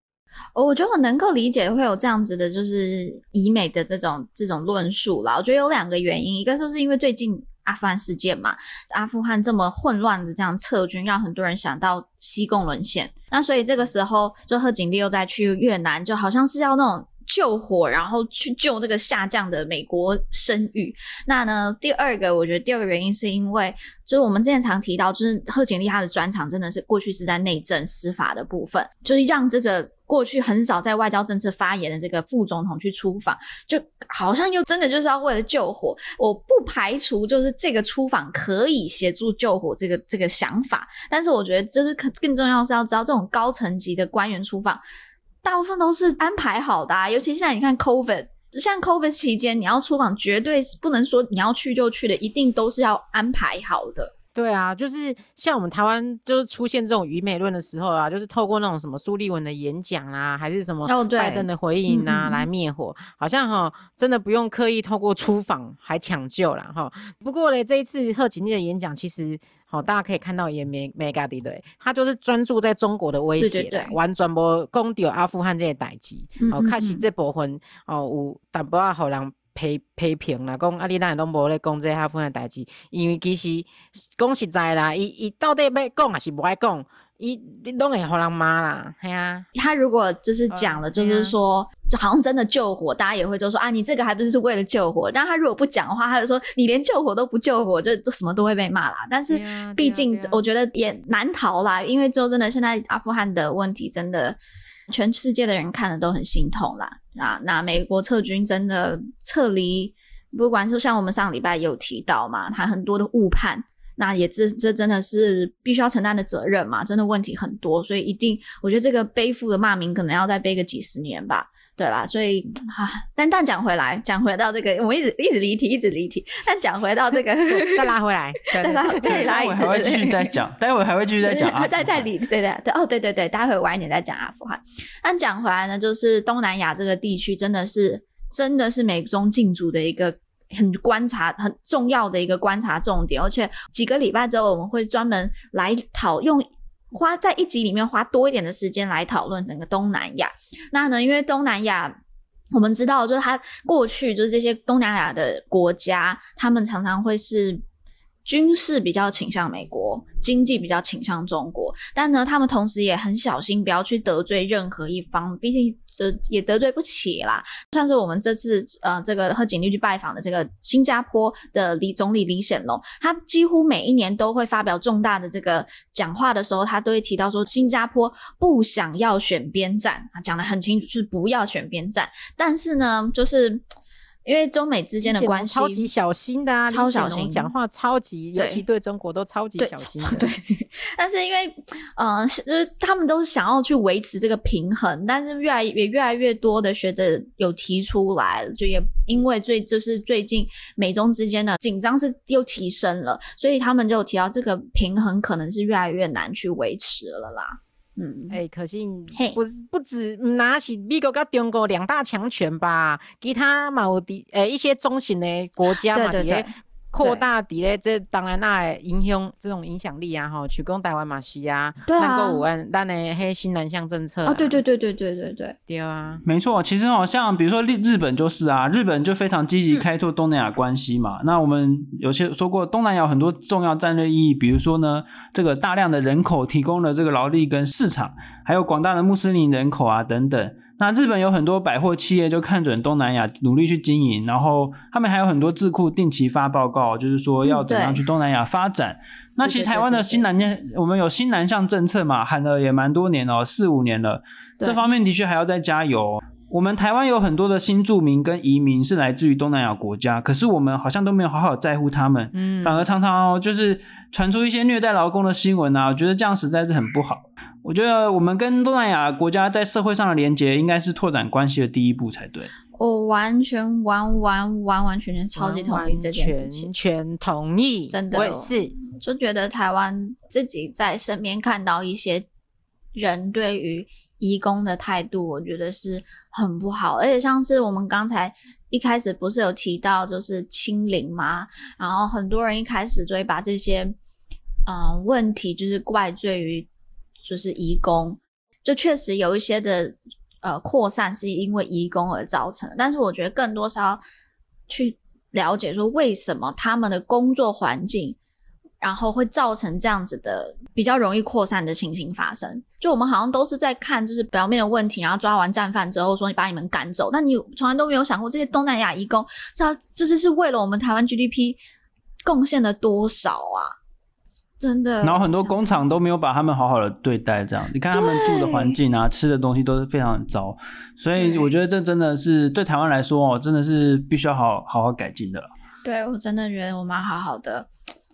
[0.53, 5.35] 我觉得我能够理解会有这样子的，就是以美的这种这种论述啦。
[5.37, 8.55] 我觉得有两个原因，一个就是因为最近阿富汗事件嘛，
[8.89, 13.09] 阿富汗这么混乱的这样撤军，让很多人想到西贡沦陷。
[13.31, 20.93] 那所以这个时候，就贺锦丽又再去越南，就好像是要那种救火，然后去救这个下降的美国声誉。
[21.25, 23.73] 那呢，第二个，我觉得第二个原因是因为，
[24.05, 29.89] 就是我们之前常提到，就是贺锦丽她的专长真的是过去是在内政司法的部分，就是让这个。
[30.13, 33.35] 过去很少在外交政策发言的这个副总统去出访，
[33.67, 35.97] 就好像又真的就是要为了救火。
[36.19, 44.79] 我不排除就是这个出访可以协助救火这个这个想法，但是我觉得就是更更重要是要知道这种高层级的官员出访，
[45.41, 47.09] 大部分都是安排好的啊。
[47.09, 54.12] 尤其现在你看 COVID，像 COVID 期间你要出访，绝对是不能说你要去就去的，一定都是要安排好的。
[54.33, 66.91] 对啊，就是像我们台湾，就是出现这种愚昧论的时候啊，就是透过那种什么苏利文的演讲啊，还是什么拜登的回应啊，来灭火，好像哈，真的不用刻意透过出访还抢救啦哈。
[67.19, 76.15] 不过嘞，这一次贺锦丽的演讲，其实好，大家可以看到也没没嘎的对，他就是专注在中国的威胁，完全无讲到阿富汗这些代志，
[76.51, 79.31] 哦，开始这部分哦有淡薄啊好人。
[79.53, 82.65] 批批评啦，讲啊，你哪会拢无咧讲这阿富汗代志？
[82.89, 83.49] 因为其实
[84.17, 86.85] 讲实在啦，伊伊到底要讲还是不爱讲？
[87.19, 95.09] 伊你都给好人骂啦，系啊，他如果就是讲了，就是说，就好像真的救火，大家也会就说啊，你这个还不是是为了救火？
[95.09, 99.07] 但他如果不讲的话，他就说你连救火都不救火，就就什么都会被骂啦。
[99.09, 99.39] 但是
[99.75, 104.35] 毕竟我觉得也难逃啦，因为就真的现在阿富汗的问题，真的
[104.91, 106.89] 全世界的人看了都很心痛啦。
[107.17, 109.93] 啊，那美国撤军真的撤离，
[110.37, 113.63] 不管是像我们上礼拜有提到嘛，他很多的误判。
[113.95, 122.41] 那也这这真的是必须要承担的责任嘛，真的问题很多，所以一定我觉得这个背负的骂名可能要再背个几十年吧，对啦，所以
[122.77, 127.33] 啊，但但讲回来，讲回到这个，我们一直一直离题，一直离题，但讲回到这个，
[127.77, 134.59] 再拉回来， 再拉再拉一次，还会继续再 讲，待会还会继续再讲，再再离，对对对，哦对对对，待会晚一点再讲阿富汗。
[135.01, 140.15] 但讲回来呢，就是东南亚这个地区真的是真的是美中竞逐的一个。
[140.55, 146.39] 很观察很重要的一个观察重点，而且几个礼拜之后我们会专门来讨用
[146.93, 150.31] 花在一集里面花多一点的时间来讨论整个东南亚。
[150.71, 151.93] 那呢，因为东南亚
[152.51, 157.59] 我们知道，就是它过去就是这些东南亚的国家，他们常常会是
[158.23, 165.77] 军事比较倾向美国，经济比较倾向中国，但呢，他们同时也很小心不要去得罪任何一方，毕竟。
[165.95, 183.61] 就也得罪不起啦，像是我们这次呃这个贺锦丽去拜访的这个新加坡的李总理李显龙，他几乎每一年都会发表重大的这个讲话的时候，他都会提到说新加坡不想要选边站，啊讲得很清楚，是不要选边站，但是呢，就是。
[184.25, 190.09] 因为中美之间的关系超级小心的啊，超小心，讲话超级，尤其对中国都超级小心的。
[190.17, 191.53] 对，对，但是因为，
[191.95, 207.43] 呃，就是他们都是想要去维持这个平衡，但是越来也越来越多的学者有提出来，就也因为最就是最近美中之间的紧张是又提升了，所以他们就提到这个平衡可能是越来越难去维持了啦。
[207.95, 208.77] 嗯，哎、欸，可是
[209.35, 212.99] 不是不止拿起美国跟中国两大强权吧？
[213.21, 216.45] 其他嘛有的，诶，一些中型的国家嘛，对对对。
[216.93, 231.17] 扩大底咧，这当然那影响这种影响力啊，吼，去攻台湾嘛是啊，能够有按咱的黑新南向政策啊，对对对对对对对，对啊，没错，其实好像比如说日日本就是啊，日本就非常积极开拓东南亚关系嘛。
[231.21, 235.03] 嗯、那我们有些说过，东南亚有很多重要战略意义，比如说呢，
[235.33, 238.13] 这个大量的人口提供了这个劳力跟市场，
[238.45, 240.51] 还有广大的穆斯林人口啊等等。
[240.79, 248.97] 那日本有很多百货企业就看准东南亚，努力去经营，然后他们还有很多智库定期发报告，就是说要怎样去东南亚发展。
[248.99, 254.23] 嗯、那其实台湾的新南向，我们有新南向政策嘛，喊了也蛮多年了，四五年了，
[254.59, 256.21] 这方面的确还要再加油。
[256.49, 263.81] 我们台湾有很多的新住民跟移民是来自于东南亚国家，可是我们好像都没有好好在乎他们，嗯，反而常常就是
[264.13, 267.23] 传出一些虐待劳工的新闻啊，我觉得这样实在是很不好。
[267.63, 272.47] 我觉得我们跟东南亚国家在社会上的连结，应该是拓展关系的第一步才对。
[272.77, 278.71] 我完全完完完完全全超级同意这件事情，完全同意，真的，我也是，
[279.01, 282.23] 就觉得台湾自己在身边看到一些
[282.93, 283.85] 人对于。
[284.19, 288.33] 移工的态度，我觉得是很不好，而且像是我们刚才
[288.69, 291.45] 一开始不是有提到，就是清零吗？
[291.77, 293.93] 然后很多人一开始就会把这些
[294.67, 296.67] 嗯问题，就是怪罪于
[297.27, 298.17] 就是移工，
[298.63, 299.95] 就确实有一些的
[300.41, 303.99] 呃扩散是因为移工而造成的，但是我觉得更多是要
[304.67, 304.97] 去
[305.31, 308.15] 了解说为什么他们的工作环境。
[308.79, 312.61] 然后会造成这样子的比较容易扩散的情形发生。
[312.81, 321.55] 就我们好像都是在看就是表面的问题，然后抓完战犯之后说你把你们赶走，那你从来都没有想过这些东南亚移工是要就是是为了我们台湾 GDP
[322.25, 323.63] 贡献了多少啊？
[324.63, 325.03] 真的。
[325.03, 330.55] 然后很多工厂都没有把他们好好的对待，这样你看他们住的环境啊，吃的东西都是非常糟。
[330.97, 335.43] 所以我觉得这真的是对台湾来说哦，真的是必须要好好好改进的。
[335.83, 337.67] 对，我真的觉得我们好好的。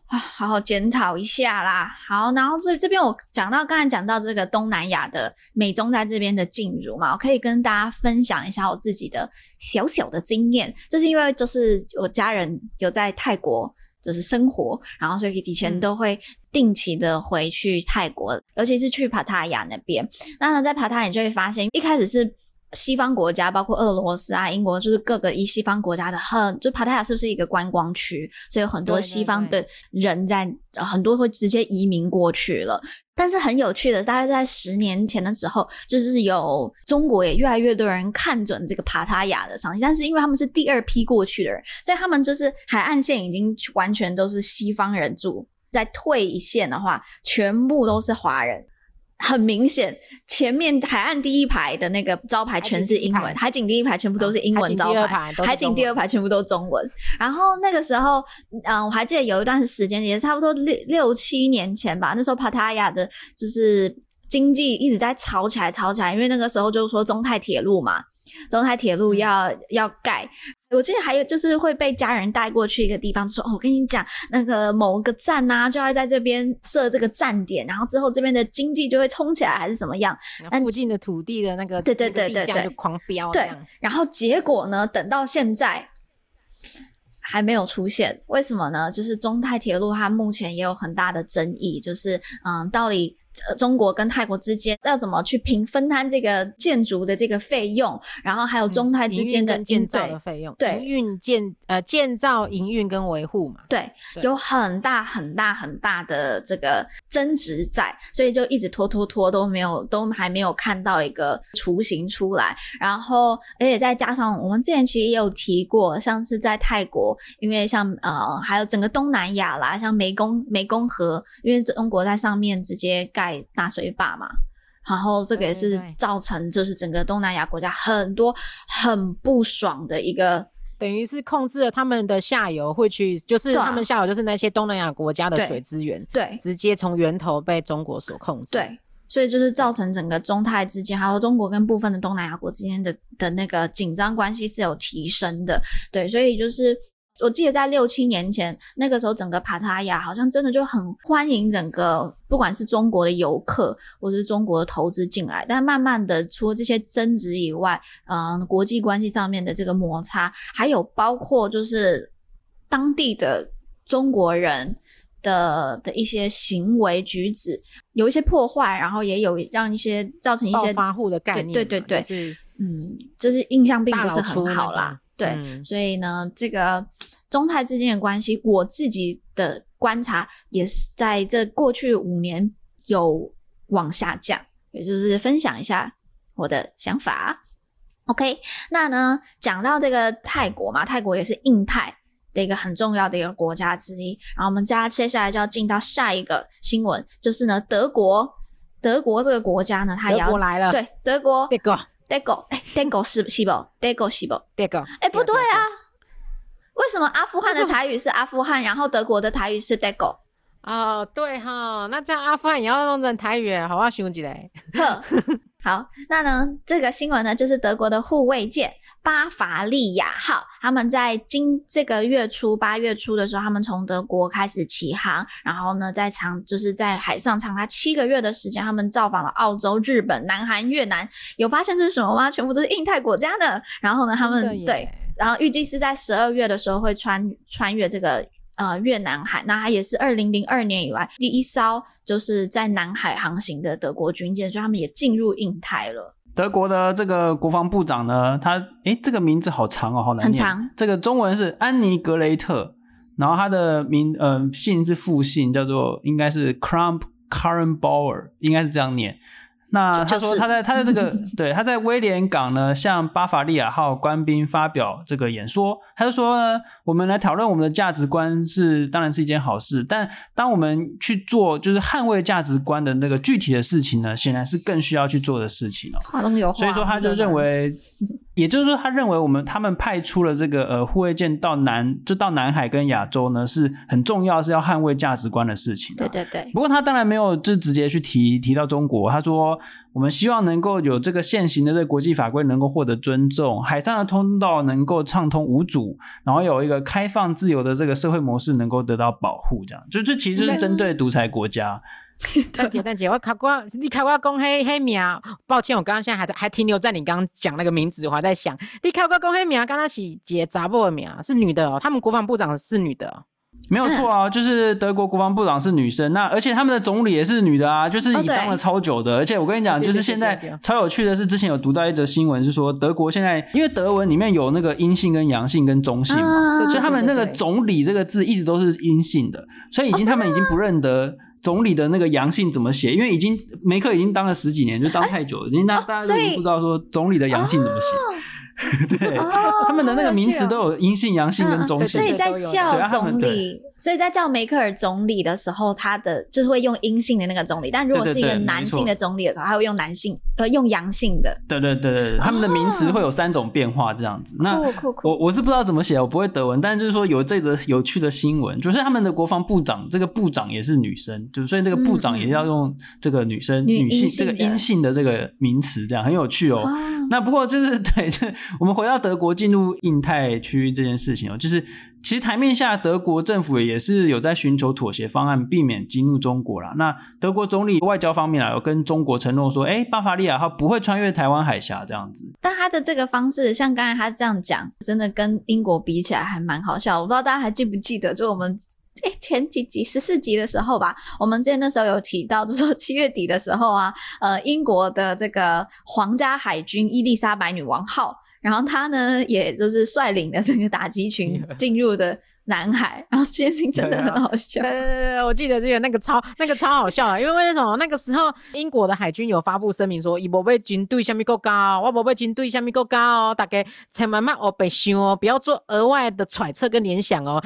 [0.07, 1.88] 啊，好好检讨一下啦。
[2.07, 10.73] 好，然后这这边我讲到刚才讲到这个东南亚的美中在这边的进入嘛，我可以跟大家分享一下我自己的小小的经验。
[10.89, 16.19] 这是因为就是我家人有在泰国就是生活，然后所以以前都会
[16.51, 20.07] 定期的回去泰国，嗯、尤其是去帕塔亚那边。
[20.39, 22.35] 那呢，在帕塔亚你就会发现，一开始是。
[22.73, 28.29] 西方国家包括俄罗斯啊、英国，就是各个一西方国家的很，就帕塔亚是不是一个观光区？
[28.51, 32.79] 所以有很多西方的人在，对对对，很多会直接移民过去了。
[33.15, 48.65] 但是很有趣的，大概在十年前的时候，就是有中国也越来越多人看准这个帕塔亚的商机，但是因为他们是第二批过去的人，所以他们就是海岸线已经完全都是西方人住，再退一线的话，全部都是华人。
[49.21, 49.93] 很明显，
[50.29, 56.89] 前面海岸第一排的那个招牌全是英文，海景第一排全部都是英文招牌，海景第二排全部都中文。
[57.19, 58.23] 然后那个时候，
[58.63, 63.05] 嗯，我还记得有一段时间，也差不多六六七年前吧，那时候帕塔亚的
[63.38, 63.93] 就是
[64.29, 68.01] 经济一直在炒起来，炒起来，因为那个时候就是说中泰铁路嘛。
[68.49, 70.29] 中泰铁路要要盖，
[70.69, 80.17] 我记得还有就是会被家人带过去一个地方，说哦，我跟你讲，那个某个站呐、啊，就要在这边设这个站点，然后之后这边的经济就会冲起来，还是怎么样？
[80.51, 83.49] 那附近的土地的那个对对对对对就狂飙，对。
[83.79, 85.87] 然后结果呢，等到现在
[87.19, 88.91] 还没有出现，为什么呢？
[88.91, 93.18] 就是中泰铁路它目前也有很大的争议，就是嗯，到底。
[93.47, 112.58] 呃，中国跟泰国之间要怎么去平分摊这个建筑的这个费用，然后还有中泰之间的、嗯、建造的费用，对，营运建呃建造、营运跟维护嘛，对，对，有很大很大很大的这个争执在，所以就一直拖拖拖都没有，都还没有看到一个雏形出来。
[112.80, 123.28] 然后，而且再加上我们之前其实也有提过，像是在泰国，因为像呃还有整个东南亚啦，像湄公湄公河，因为中国在上面直接盖。
[123.53, 124.27] 大水坝嘛，
[124.87, 128.35] 然后这个也是造成就是整个东南亚国家很多
[128.67, 130.45] 很不爽的一个，
[130.77, 145.61] 等于是控制了他们的下游会去，就是他们下游就是那些东南亚国家的水资源，对，对，直接从源头被中国所控制，对，所以就是造成整个中泰之间，还有中国跟部分的东南亚国之间的的那个紧张关系是有提升的，
[145.91, 146.77] 对，所以就是。
[147.21, 162.12] 我记得在六七年前，那个时候整个帕塔亚好像真的就很欢迎整个不管是中国的游客或者是中国的投资进来，但慢慢的除了这些争执以外，嗯，国际关系上面的这个摩擦，还有包括就是
[162.69, 163.49] 当地的
[163.86, 164.75] 中国人
[165.21, 167.62] 的的一些行为举止，
[167.93, 174.99] 有一些破坏，然后也有让一些造成一些暴发户的概念，对对对对，就是嗯，就是印象并不是很好啦。
[175.19, 176.84] 对、嗯，所以呢，这个
[177.29, 182.49] 中泰之间的关系，我自己的观察也是在这过去五年
[182.86, 183.29] 有
[183.67, 184.39] 往下降，
[184.71, 185.93] 也就是分享一下
[186.36, 187.43] 我的想法。
[188.05, 188.39] OK，
[188.71, 191.93] 那呢，讲到这个泰国嘛，泰国也是印泰
[192.34, 194.17] 的一个很重要的一个国家之一。
[194.38, 198.27] 然后我们家接下来就要进到下一个新闻，就是呢，德国，
[198.82, 201.79] 德国这个国家呢，它也要来了，对，德国，德国。
[202.10, 203.52] 德国，哎，德国是是不？
[203.80, 204.34] 德国是不？
[204.56, 205.63] 德国，哎，不对啊，
[206.74, 210.19] 为什么阿富汗的台语是阿富汗，然后德国的台语是德国？
[210.63, 214.50] 哦，对哈，那这样阿富汗也要弄成台语，好好想起来。
[214.74, 215.04] 呵，
[215.63, 218.74] 好，那呢，这个新闻呢，就是德国的护卫舰。
[219.01, 231.07] 巴伐利亚号，他们在今这个月初八月初的时候，他们从德国开始起航，然后呢，在长就是在海上长达七个月的时间，他们造访了澳洲、日本、南韩、越南，
[231.38, 232.29] 有发现这是什么吗？
[232.29, 233.62] 全部都是印太国家的。
[233.81, 246.15] 然后呢，他们对，然后预计是在十二月的时候会穿穿越这个呃越南海，那它也是二零零二年以来第一艘就是在南海航行的德国军舰，所以他们也进入印太了。
[246.39, 248.54] 德国的这个国防部长呢，他
[248.86, 250.23] 诶，这个名字好长哦，好难念。
[250.23, 250.69] 很长。
[250.73, 252.75] 这个中文是安妮格雷特，
[253.17, 259.17] 然后他的名呃姓是复姓，叫做应该是 Crump Karrenbauer，应该是这样念。
[259.71, 275.99] 那他说他在他在这个 对他在威廉港呢，向巴伐利亚号官兵发表这个演说，他就说呢，我们来讨论我们的价值观是当然是一件好事，但当我们去做就是捍卫价值观的那个具体的事情呢，显然是更需要去做的事情哦。
[276.03, 277.69] 话中有话，所以说他就认为，
[278.34, 285.95] 也就是说他认为我们他们派出了这个呃护卫舰到南就到南海跟亚洲呢是很重要，是要捍卫价值观的事情。
[285.95, 286.49] 对对对。
[286.53, 289.59] 不过他当然没有就直接去提提到中国，他说。
[289.93, 301.82] 我们希望能够有这个现行的这个国际法规能够获得尊重，海上的通道能够畅通无阻，然后有一个开放自由的这个社会模式能够得到保护，这样就这其实就是针对独裁国家。
[302.52, 305.02] 蛋姐，蛋姐，我考过，你考过公黑黑名，
[305.48, 313.24] 抱歉，我刚刚现在还在还停留在你刚刚讲那个名字，我还在想，你考过公黑名，刚刚是姐杂布的名，是女的哦，他们国防部长是女的哦。
[313.67, 319.17] 没有错啊，就是德国国防部长是女生，那而且他们的总理也是女的啊，就是已当了超久的。
[319.17, 337.88] 而且我跟你讲，就是现在超有趣的是，之前有读到一则新闻，是说德国现在因为德文里面有那个阴性跟阳性跟中性嘛，所以他们那个总理这个字一直都是阴性的，所以已经他们已经不认得总理的那个阳性怎么写，因为已经梅克已经当了十几年，就当太久了，已经大大家都已经不知道说总理的阳性怎么写。
[338.89, 339.18] 对，
[339.68, 351.36] 他们的那个名词都有阴性、阳性跟中性，所以在叫总理，所以在叫梅克尔总理的时候，他的就是会用阴性的那个总理，但如果是一个男性的总理的时候，他会用男性呃用阳性的。
[351.47, 354.36] 对对对对，他们的名词会有三种变化这样子。
[354.39, 354.60] 那
[355.03, 364.89] 我我是不知道怎么写，我不会德文，但是就是说有这则有趣的新闻，就是他们的国防部长这个部长也是女生，就所以这个部长也要用这个女生女性这个阴性的。
[364.89, 366.64] 这个名词，这样很有趣哦。
[367.10, 368.28] 那不过就是 对，就
[368.60, 371.62] 我们回到德国进入印太区这件事情哦，就是
[372.02, 376.74] 其实台面下德国政府也是有在寻求妥协方案，避免激怒中国啦。
[376.78, 382.26] 那德国总理外交方面啊，有跟中国承诺说，哎，巴伐利亚它不会穿越台湾海峡这样子。
[382.41, 387.02] 但他的这个方式，像刚才他这样讲，真的跟英国比起来还蛮好笑。
[387.02, 388.58] 我不知道大家还记不记得，就我们
[389.04, 398.16] 哎前几集十四集的时候吧，我们之前那时候有提到，就说七月底的时候啊，呃，英国的这个皇家海军伊丽莎白女王号。
[398.41, 404.61] 然后他呢，也就是率领的这个打击群 进入的南海，然后这件事情真的很好笑。
[404.61, 417.43] 对对对，我记得这个那个超那个超好笑啊，因为为什么那个时候英国的海军有发布声明说，伊无被军队下面够高，我无被军队下面够高，大家千万莫白想哦，不要做额外的揣测跟联想哦。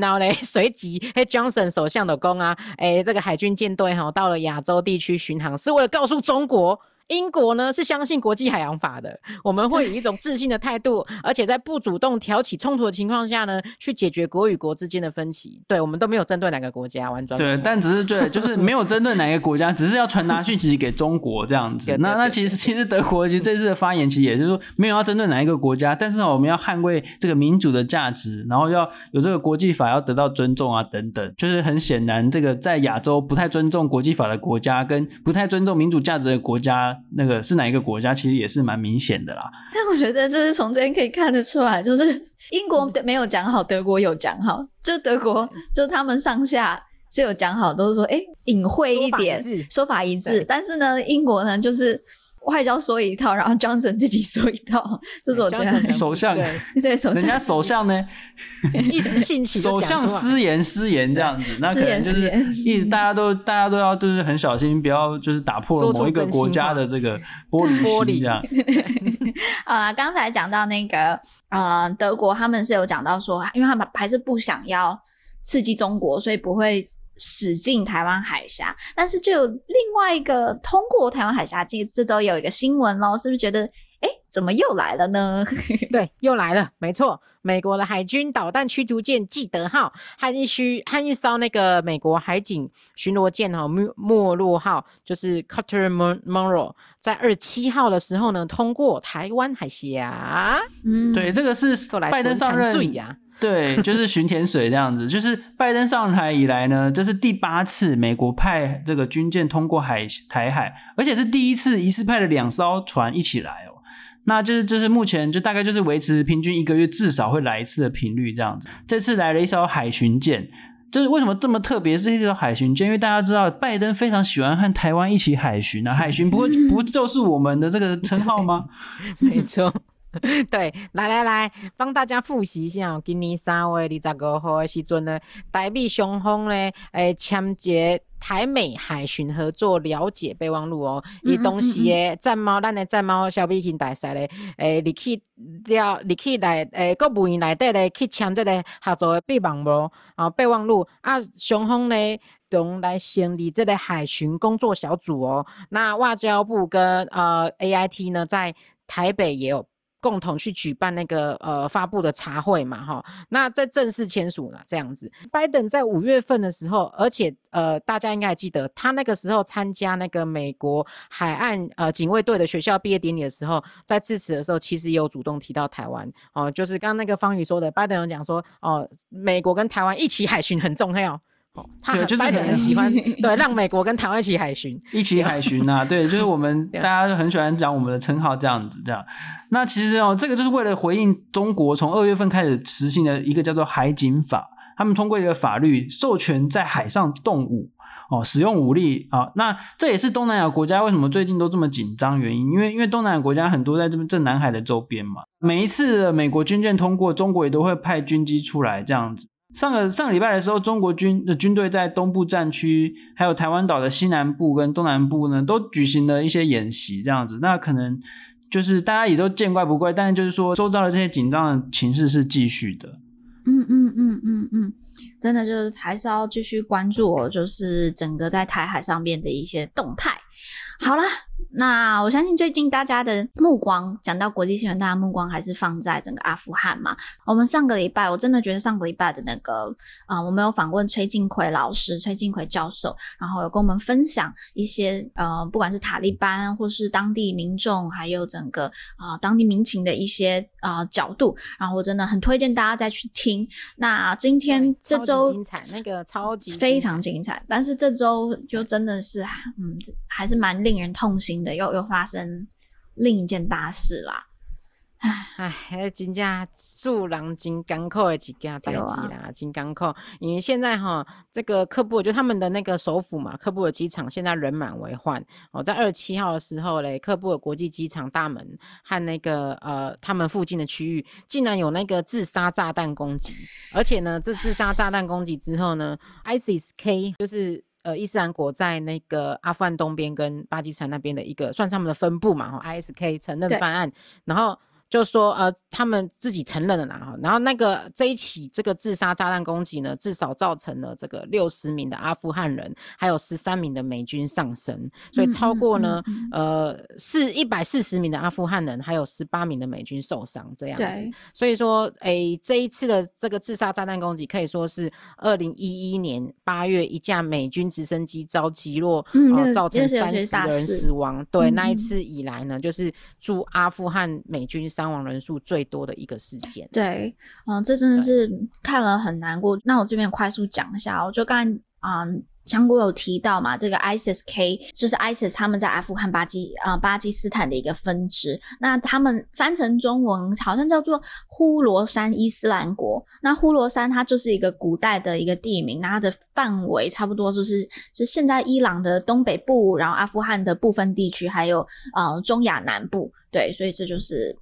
[0.00, 6.80] 然后嘞， 随即嘿，Johnson 首相的公啊，诶，这个海军舰队哈到了亚洲地区巡航，是为了告诉中国。
[7.08, 15.62] 英国呢是相信国际海洋法的，我们会以一种自信的态度，而且在不主动挑起冲突的情况下呢，去解决国与国之间的分歧。
[15.68, 21.96] 对，我们都没有针对哪个国家，完全对，但只是对，就是没有针对哪个国家，只是要传达讯息给中国这样子。
[21.98, 31.34] 那那其实其实德国其实这次的发言其实也是说，没有要针对哪一个国家，但是我们要捍卫这个民主的价值，然后要有这个国际法要得到尊重啊等等。
[31.36, 36.95] 就是很显然，这个在亚洲不太尊重国际法的国家，跟不太尊重民主价值的国家。
[37.16, 38.12] 那个是哪一个国家？
[38.14, 39.50] 其实也是蛮明显的啦。
[39.72, 42.04] 但我觉得就是从这边可以看得出来，就是
[42.50, 44.66] 英国没有讲好，德国有讲好。
[44.82, 46.82] 就德国，就他们上下
[47.12, 50.44] 是有讲好，都是说哎，隐晦一点，说法，说法一致。
[50.48, 52.02] 但是呢，英国呢就是。
[52.46, 56.34] 外交说一套， 然后 Johnson 自己说一套， 这是我觉得首相。
[56.80, 58.04] 对 首相，人家首相呢？
[58.90, 62.30] 一时兴起，首相失言失言这样子，那可能就是
[62.64, 67.18] 一直大家都大家都要就是很小心，不要就是打破了某一个国家的这个
[67.50, 68.42] 玻璃心这样。
[69.64, 71.20] 啊，刚才讲到那个
[71.50, 74.98] 呃德国，他们是有讲到说，因为他们还是不想要
[75.42, 76.86] 刺激中国，所以不会。
[77.18, 81.64] 驶进台湾海峡，但是就有另外一个通过台湾海峡。
[81.64, 83.62] 这这周有一个新闻咯，是不是觉得
[84.00, 85.44] 哎，怎么又来了呢？
[85.90, 100.60] 对，又来了，没错，美国的海军导弹驱逐舰纪德号和一须和一艘那个美国海警巡逻舰哈莫莫洛号，就是 Carter Monroe，在二十七号的时候呢，通过台湾海峡。
[100.84, 101.74] 嗯，对，这个是
[102.10, 103.16] 拜登上任呀。
[103.38, 105.06] 对，就是巡田水这样子。
[105.06, 113.76] 就是拜登上台以来呢，这是第八次美国派这个军舰通过海台海，而且是第一次一次派了两艘船一起来哦。
[114.24, 118.68] 那就是这是目前就大概就是维持平均一个月至少会来一次的频率这样子。
[118.86, 120.48] 这次来了一艘海巡舰，
[120.90, 121.96] 就是为什么这么特别？
[121.96, 128.64] 是这艘海巡舰，因为大家知道拜登非常喜欢和台湾一起海巡啊，海巡不会不就是我们的这个称号吗？
[129.20, 129.72] 没错。
[130.50, 133.00] 对，来来来，帮大家复习一下。
[133.04, 135.18] 今年三月二十五号的时阵呢，
[135.52, 136.52] 台美双方呢，
[136.92, 141.04] 诶、欸，签结台美海巡合作了解备忘录哦。
[141.22, 145.20] 伊当时诶战猫，咱的战猫小比庆大赛咧，诶，入去
[145.66, 151.96] 了，入去来，诶，国务院内底咧去签这个合作的备忘录啊，备忘录啊，双方呢，
[152.48, 155.46] 同来成立这个海巡工作小组哦。
[155.68, 158.54] 那外交部跟呃 AIT 呢，在
[158.86, 159.66] 台北也有。
[160.00, 165.10] 共同去举办那个呃发布的茶会嘛，哈，那在正式签署了这样子。
[165.30, 181.20] 拜登在五月份的时候，而且呃大家应该还记得，他那个时候参加那个美国海岸呃警卫队的学校毕业典礼的时候，在致辞的时候，其实也有主动提到台湾哦，就是刚刚那个方宇说的，拜登有讲说哦，美国跟台湾一起海巡很重要。
[181.82, 182.92] 他很就是很喜欢，
[183.22, 189.04] 对，让美国跟台湾一起海巡，一起海巡呐、啊，对，就是我们大家都很喜欢讲我们的称号这样子，这样。
[189.50, 197.70] 那其实哦，这个就是为了回应中国从二月份开始实行的一个叫做海警法，他们通过一个法律，授权在海上动武
[198.10, 199.30] 哦，使用武力啊。
[199.36, 209.28] 那这也是东南亚国家为什么最近都这么紧张原因，因为因为东南亚国家很多在这边正南海的周边嘛，每一次的美国军舰通过，中国也都会派军机出来这样子。
[209.54, 217.38] 上个上个礼拜的时候，中国军的军队在东部战区，还有台湾岛的西南部跟东南部呢，都举行了一些演习，这样子。
[217.40, 217.98] 那可能
[218.50, 223.00] 就是大家也都见怪不怪，但是就是说周遭的这些紧张的情势是继续的。
[223.46, 224.72] 嗯嗯嗯嗯嗯，
[225.20, 230.10] 真的就是还是要继续关注我，就是整个在台海上面的一些动态。
[230.80, 231.04] 好啦，
[231.50, 236.94] 那我相信最近大家的目光，讲到国际新闻，大家目光还是放在整个阿富汗嘛。
[237.24, 239.74] 我们上个礼拜，我真的觉得上个礼拜的那个，
[240.06, 248.66] 啊、呃，我们有访问崔进奎老师、崔进奎教授，然后有跟我们分享一些，呃，不管是塔利班或是当地民众，还有整个
[248.96, 253.48] 啊、呃、当地民情的一些啊、呃、角度，然后我真的很推荐大家再去听。
[253.76, 259.78] 那今天这周精彩，那个超级非常精彩，但是这周就真的是，嗯，
[260.08, 260.56] 还是蛮。
[260.66, 262.46] 令人痛心的，又又发生
[262.94, 264.26] 另一件大事啦！
[265.36, 266.48] 唉唉，真正
[266.80, 269.84] 助人真艰苦的一件代志啦，真艰苦。
[270.18, 275.22] 因为现在哈，这个科布尔就他们的那个首府嘛，科布尔机场现在人满为患。
[275.52, 283.34] 哦，在二十七号的时候嘞，科布尔国际机场大门和那个呃，他们附近的区域竟然有那个自杀炸弹攻击，
[283.74, 287.65] 而且呢，这自杀炸弹攻击之后呢，ISIS-K 就是。
[287.86, 293.92] 呃，伊斯兰国在那个阿富汗东边跟巴基斯坦那边的一个算他们的分部嘛，哈，ISK 承认犯案，
[294.24, 294.58] 然后。
[294.88, 311.10] 就说呃，他们自己承认了啦哈，然后那个这一起这个自杀炸弹攻击呢，至少造成了这个六十名的阿富汗人，还有十三名的美军丧生，所以超过呢、嗯嗯嗯、呃是一百四十名的阿富汗人，还有十八名的美军受伤这样子。
[311.34, 321.26] 所以说，哎、欸，这一次的这个自杀炸弹攻击可以说是二零一一年八月一架美军直升机遭击落，嗯、呃，造成三十个人死亡。
[321.32, 324.70] 对，那一次以来呢，就是驻阿富汗美军。
[324.76, 326.68] 伤亡人数最多的一个事件。
[326.70, 327.16] 对，
[327.46, 328.30] 嗯，这真的是
[328.62, 329.58] 看了很难过。
[329.64, 331.50] 那我这边快速讲一下，我就刚才
[331.80, 338.38] 嗯，强国有提到嘛，这个 ISIS-K 就是 ISIS 他们在阿富汗巴基啊、呃、巴基斯坦的一个分支。
[338.60, 343.02] 那他们翻成中文好像叫做呼罗珊伊斯兰国。
[343.22, 353.10] 那呼罗珊它就是一个古代的一个地名，那它的范围差不多就是就现在伊朗的东北部，然后阿富汗的部分地区，还有呃中亚南部。
[353.30, 354.36] 对，所以这就是。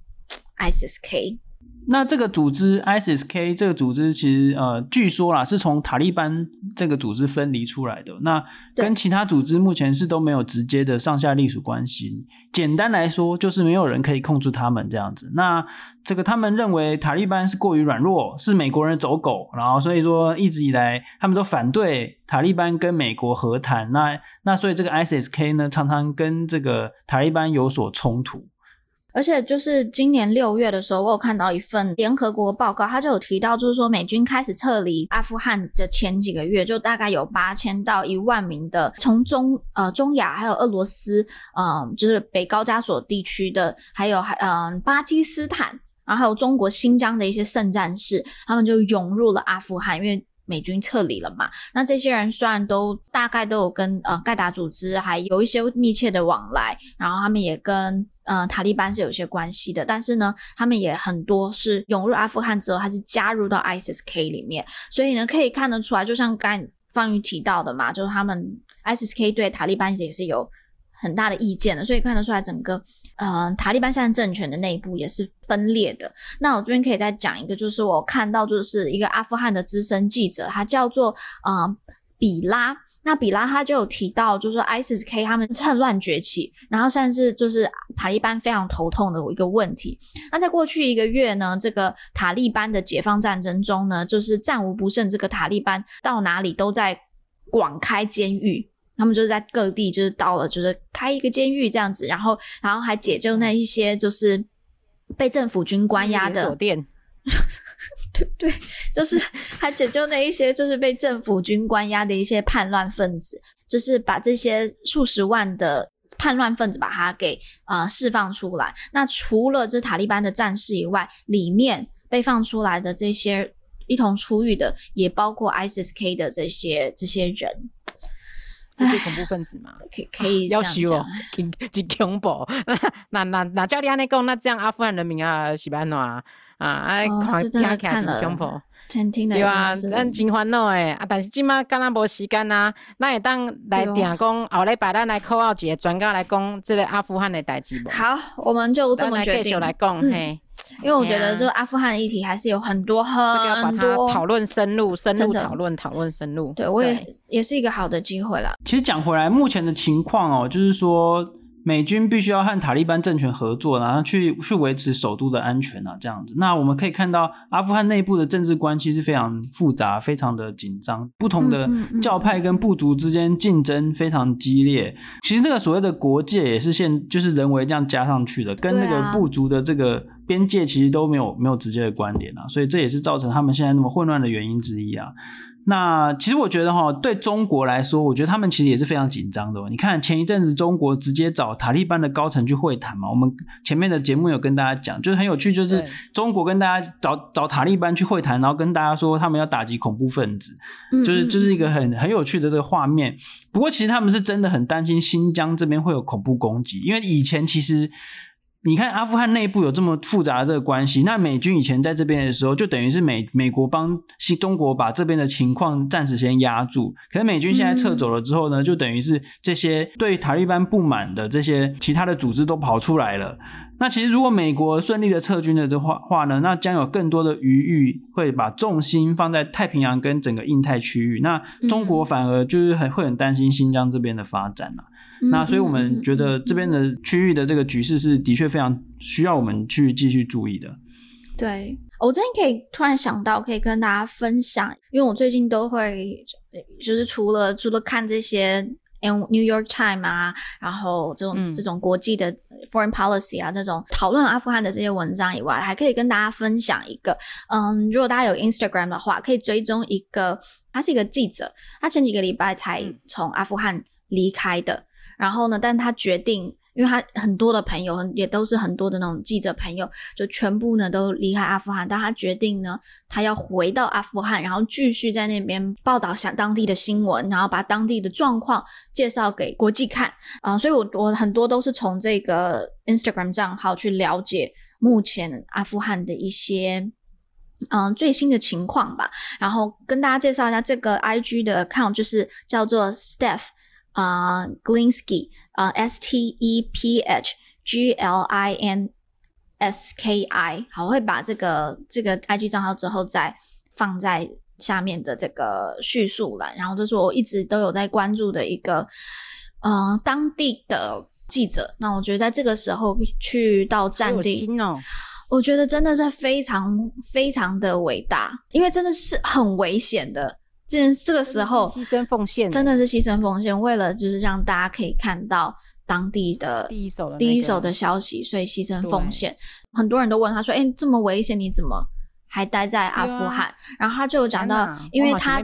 [0.57, 1.39] ISIS-K，
[1.87, 8.43] 那这个组织 ISIS-K 这个组织其实呃，据说啦是从塔利班这个组织分离出来的，那
[8.75, 12.25] 跟其他组织目前是都没有直接的上下隶属关系。
[12.51, 15.31] 简单来说，就是没有人可以控制他们这样子。
[15.35, 15.63] 那
[16.03, 23.91] 这个他们认为塔利班是过于软弱，是美国人走狗，然后所以说一直以来他们都反对塔利班跟美国和谈。
[23.91, 28.47] 那那所以这个 ISIS-K 呢，常常跟这个塔利班有所冲突。
[29.15, 41.25] 而且就是今年六月的时候，我有看到一份联合国报告，它就有提到，就是说美军开始撤离阿富汗的前几个月，就大概有八千到一万名的从中呃中亚还有俄罗斯，
[41.57, 50.25] 嗯、就是北高加索地区的，还有还嗯、巴基斯坦，然后还有中国新疆的一些圣战士，他们就涌入了阿富汗，因为。
[50.47, 51.49] 美军撤离了嘛？
[51.73, 70.49] 那这些人虽然都大概都有跟呃盖达组织还有一些密切的往来，然后他们也跟呃塔利班是有些关系的，但是呢，他们也很多是涌入阿富汗之后，还是加入到 ISIS-K 里面，所以呢，可以看得出来，就像刚方瑜提到的嘛，就是他们 issk 对塔利班也是有。
[70.97, 72.81] 很大的意见的，所以看得出来，整个
[73.17, 76.11] 呃塔利班现在政权的内部也是分裂的。
[76.39, 81.13] 那我这边可以再讲一个，就是我看到就是一个阿富汗的资深记者，他叫做
[81.43, 81.77] 呃
[82.17, 82.75] 比拉。
[83.05, 89.97] 那比拉他就有提到，就是说 ISIS-K 他们趁乱崛起，然后算是就是塔利班非常头痛的一个问题。
[90.31, 96.99] 那在过去一个月呢，这个塔利班的解放战争中呢，就是战无不胜，这个塔利班到哪里都在
[97.51, 98.69] 广开监狱。
[98.97, 104.45] 他们就是在各地，就是到了，就是开一个监狱这样子，然后，然后还解救那一些就是
[105.17, 106.87] 被政府军关押的，酒店，
[108.17, 108.53] 对 对，
[108.95, 109.19] 就是
[109.59, 118.73] 还解救那一些就是被政府军关押的一些叛乱分子，就是把这些数十万的叛乱分子把他给呃释放出来。
[118.93, 123.53] 那除了这塔利班的战士以外，里面被放出来的这些
[123.87, 127.69] 一同出狱的，也包括 ISIS-K 的这些这些人。
[128.77, 131.05] 这些恐怖分子嘛，可以可以要挟哦，
[131.71, 132.45] 真恐怖。
[133.11, 136.23] 那那那照你安尼讲，那这样阿富汗人民啊，西班牙啊？
[136.57, 140.91] 啊，哎，看听起来真恐怖，听听的对啊，咱真烦恼诶。
[140.91, 147.89] 啊，但是今麦敢若无时间啊，咱会当来定讲后礼拜咱来扣奥一个专家来讲这个阿富汗的代志无？
[147.89, 149.33] 好，我们就这么决定。
[149.33, 150.39] 来继续来讲嘿。
[150.81, 156.51] 因为我觉得，这个阿富汗的议题还是有很多很多，这个要把它讨论深入，深入讨论，讨论深入。
[156.53, 158.51] 对，我也也是一个好的机会啦。
[158.65, 161.23] 其实讲回来，目前的情况哦，就是说，
[161.67, 166.35] 美军必须要和塔利班政权合作，然后去去维持首都的安全啊，这样子。
[166.37, 171.67] 那我们可以看到，阿富汗内部的政治关系是非常复杂、非常的紧张，不同的
[172.03, 174.95] 教派跟部族之间竞争非常激烈。
[175.23, 185.07] 其实这个所谓的国界也是现就是人为这样加上去的，跟那个部族的这个边界其实都没有没有直接的关联啊，所以这也是造成他们现在那么混乱的原因之一啊。
[185.67, 189.59] 那其实我觉得哈，对中国来说，我觉得他们其实也是非常紧张的。
[189.69, 193.31] 你看前一阵子中国直接找塔利班的高层去会谈嘛，我们
[193.63, 200.55] 前面的节目有跟大家讲，就是很有趣，就是中国跟大家找找塔利班去会谈，然后跟大家说他们要打击恐怖分子，
[201.03, 203.17] 就是就是一个很很有趣的这个画面。
[203.51, 207.89] 不过其实他们是真的很担心新疆这边会有恐怖攻击，因为以前其实。
[208.65, 216.95] 你看阿富汗内部有这么复杂的这个关系，那美军以前在这边的时候，就等于是美美国帮西中国把这边的情况暂时先压住。
[217.11, 223.37] 可是美军现在撤走了之后呢，就等于是这些对塔利班不满的这些其他的组织都跑出来了。
[223.77, 231.19] 那其实如果美国顺利的撤军了的话话呢，那将有更多的余裕会把重心放在太平洋跟整个印太区域。
[231.21, 231.39] 那
[231.69, 234.73] 中国反而就是很会很担心新疆这边的发展
[235.21, 235.29] 了。
[235.29, 240.75] 那所以我们觉得这边的区域的这个局势是的确非常需要我们去继续注意的。
[241.37, 246.15] 对，我最近可以突然想到，可以跟大家分享，因为我最近都会
[246.79, 248.61] 就是除了除了看这些
[249.01, 252.31] New York Times 啊，然后这种、嗯、这种国际的
[252.71, 257.17] Foreign Policy 啊这种讨论阿富汗的这些文章以外，还可以跟大家分享一个，
[257.53, 260.39] 嗯，如果大家有 Instagram 的话，可以追踪一个，
[260.71, 261.51] 他是一个记者，
[261.81, 264.85] 他前几个礼拜才从阿富汗离开的。
[265.17, 266.43] 然后呢，但他决定，
[266.73, 271.87] 因为他很多的朋友，也都是很多的那种记者朋友，就全部呢都离开阿富汗。
[271.87, 278.63] 但他决定呢，他要回到阿富汗，然后继续在那边报道下当地的新闻，然后把当地的状况
[278.93, 280.11] 介绍给国际看。
[280.41, 286.91] 啊、所以我我很多都是从这个 Instagram 账号去了解目前阿富汗的一些
[287.69, 289.09] 嗯、最新的情况吧。
[289.39, 293.45] 然后跟大家介绍一下这个 IG 的 account，就是叫做 Steph。
[293.95, 297.31] 啊、uh,，Glinsky，啊、uh,，S T E P H
[297.63, 298.89] G L I N
[299.57, 303.33] S K I，好，我会把这个这个 IG 账号之后再
[303.73, 304.29] 放在
[304.59, 306.53] 下面的这个叙述栏。
[306.57, 308.85] 然后这是我一直都有在关注的一个，
[309.61, 311.73] 呃，当地的记者。
[311.77, 314.77] 那我觉得在这个时候去到战地，哦、
[315.29, 316.77] 我觉得真的是非常
[317.13, 320.37] 非常的伟大，因为真的是很危险的。
[320.67, 325.55] 这这个时候牺牲奉献，真的是牺牲奉献，为了就是让大家可以看到
[325.85, 329.35] 当地的第一手的第一手的消息，所以牺牲奉献。
[329.73, 331.85] 很多人都问他说：“哎、欸，这么危险，你怎么
[332.27, 335.39] 还待在阿富汗？”啊、然后他就讲到，因为他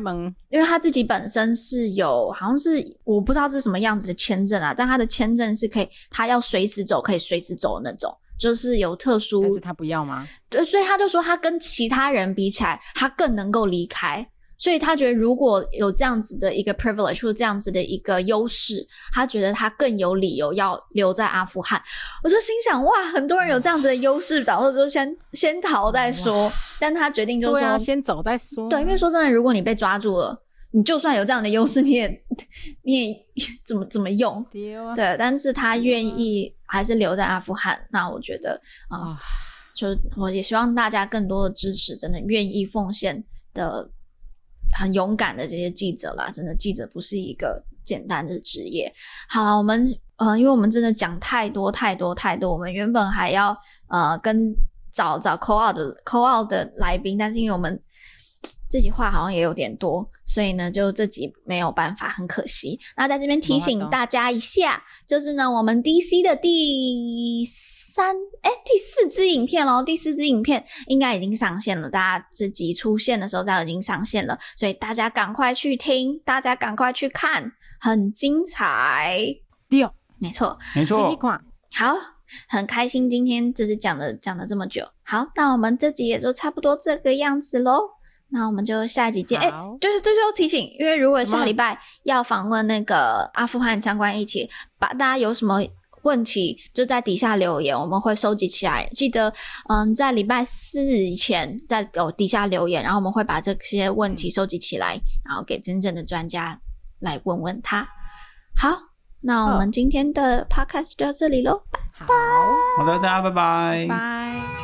[0.49, 9.41] 因为他自己本身是有好像是我不知道是什么样子的签证啊，但他的签证是可以，他要随时走可以随时走的那种，就是有特殊。
[9.41, 10.27] 但是他不要吗？
[10.49, 14.27] 对，所以他就说他跟其他人比起来，他更能够离开。
[14.61, 21.81] 所以他觉得如果有这样子的一个 privilege 或这样子的一个优势，他觉得他更有理由要留在阿富汗。
[22.23, 26.51] 我就心想，哇，很多人有这样子的优势，导致就先先逃再说。
[26.79, 28.69] 但他决定就是说，啊，先走再说。
[28.69, 30.39] 对，因为说真的，如果你被抓住了，
[30.69, 32.23] 你就算有这样的优势，你也
[32.85, 33.25] 你也
[33.65, 34.45] 怎么怎么用？
[34.93, 37.83] 对，但是他愿意还是留在阿富汗。
[37.89, 39.17] 那我觉得啊、呃，
[39.73, 39.87] 就
[40.17, 43.23] 我也希望大家更多的支持，真的愿意奉献
[43.55, 43.89] 的。
[44.77, 48.91] 很勇敢的这些记者啦，真的记者不是一个简单的职业。
[49.27, 53.55] 好了，我们呃，因为我们真的讲太多太多太多，我们原本还要
[53.87, 54.53] 呃跟
[54.91, 57.81] 找找 call out 的 call out 的来宾，但是因为我们
[58.69, 62.79] 自己话好像也有点多，所以呢，就这集没有办法，很可惜。
[62.95, 67.45] 那在这边提醒大家一下，就是呢，我们 DC 的第。
[67.93, 71.89] 三哎，第四支影片喽，第四支影片应该已经上线了。
[71.89, 79.17] 大家这集出现的时候，大家已经上线了，所以大家赶快去听，大家赶快去看，很精彩。
[79.67, 81.17] 六，没错，没错。
[81.73, 81.97] 好，
[82.47, 84.85] 很开心今天就是讲了讲了这么久。
[85.03, 87.81] 好，那我们这集也就差不多这个样子喽。
[88.29, 89.37] 那我们就下一集见。
[89.37, 95.61] 哎，就是最后提醒，因为如果下礼拜要访问那个阿富汗相关议题，把大家有什么。
[96.03, 98.89] 问题就在底下留言，我们会收集起来。
[98.93, 99.33] 记得，
[99.69, 106.59] 嗯，在礼拜四以前在有底下留言，然后我们会把这些问题收集起来，然后给真正的专家
[106.99, 107.87] 来问问他。
[108.57, 108.69] 好，
[109.21, 112.13] 那我们今天的 podcast 就到这里喽，拜拜。
[112.77, 113.85] 好的，大家拜拜。
[113.87, 114.60] 拜。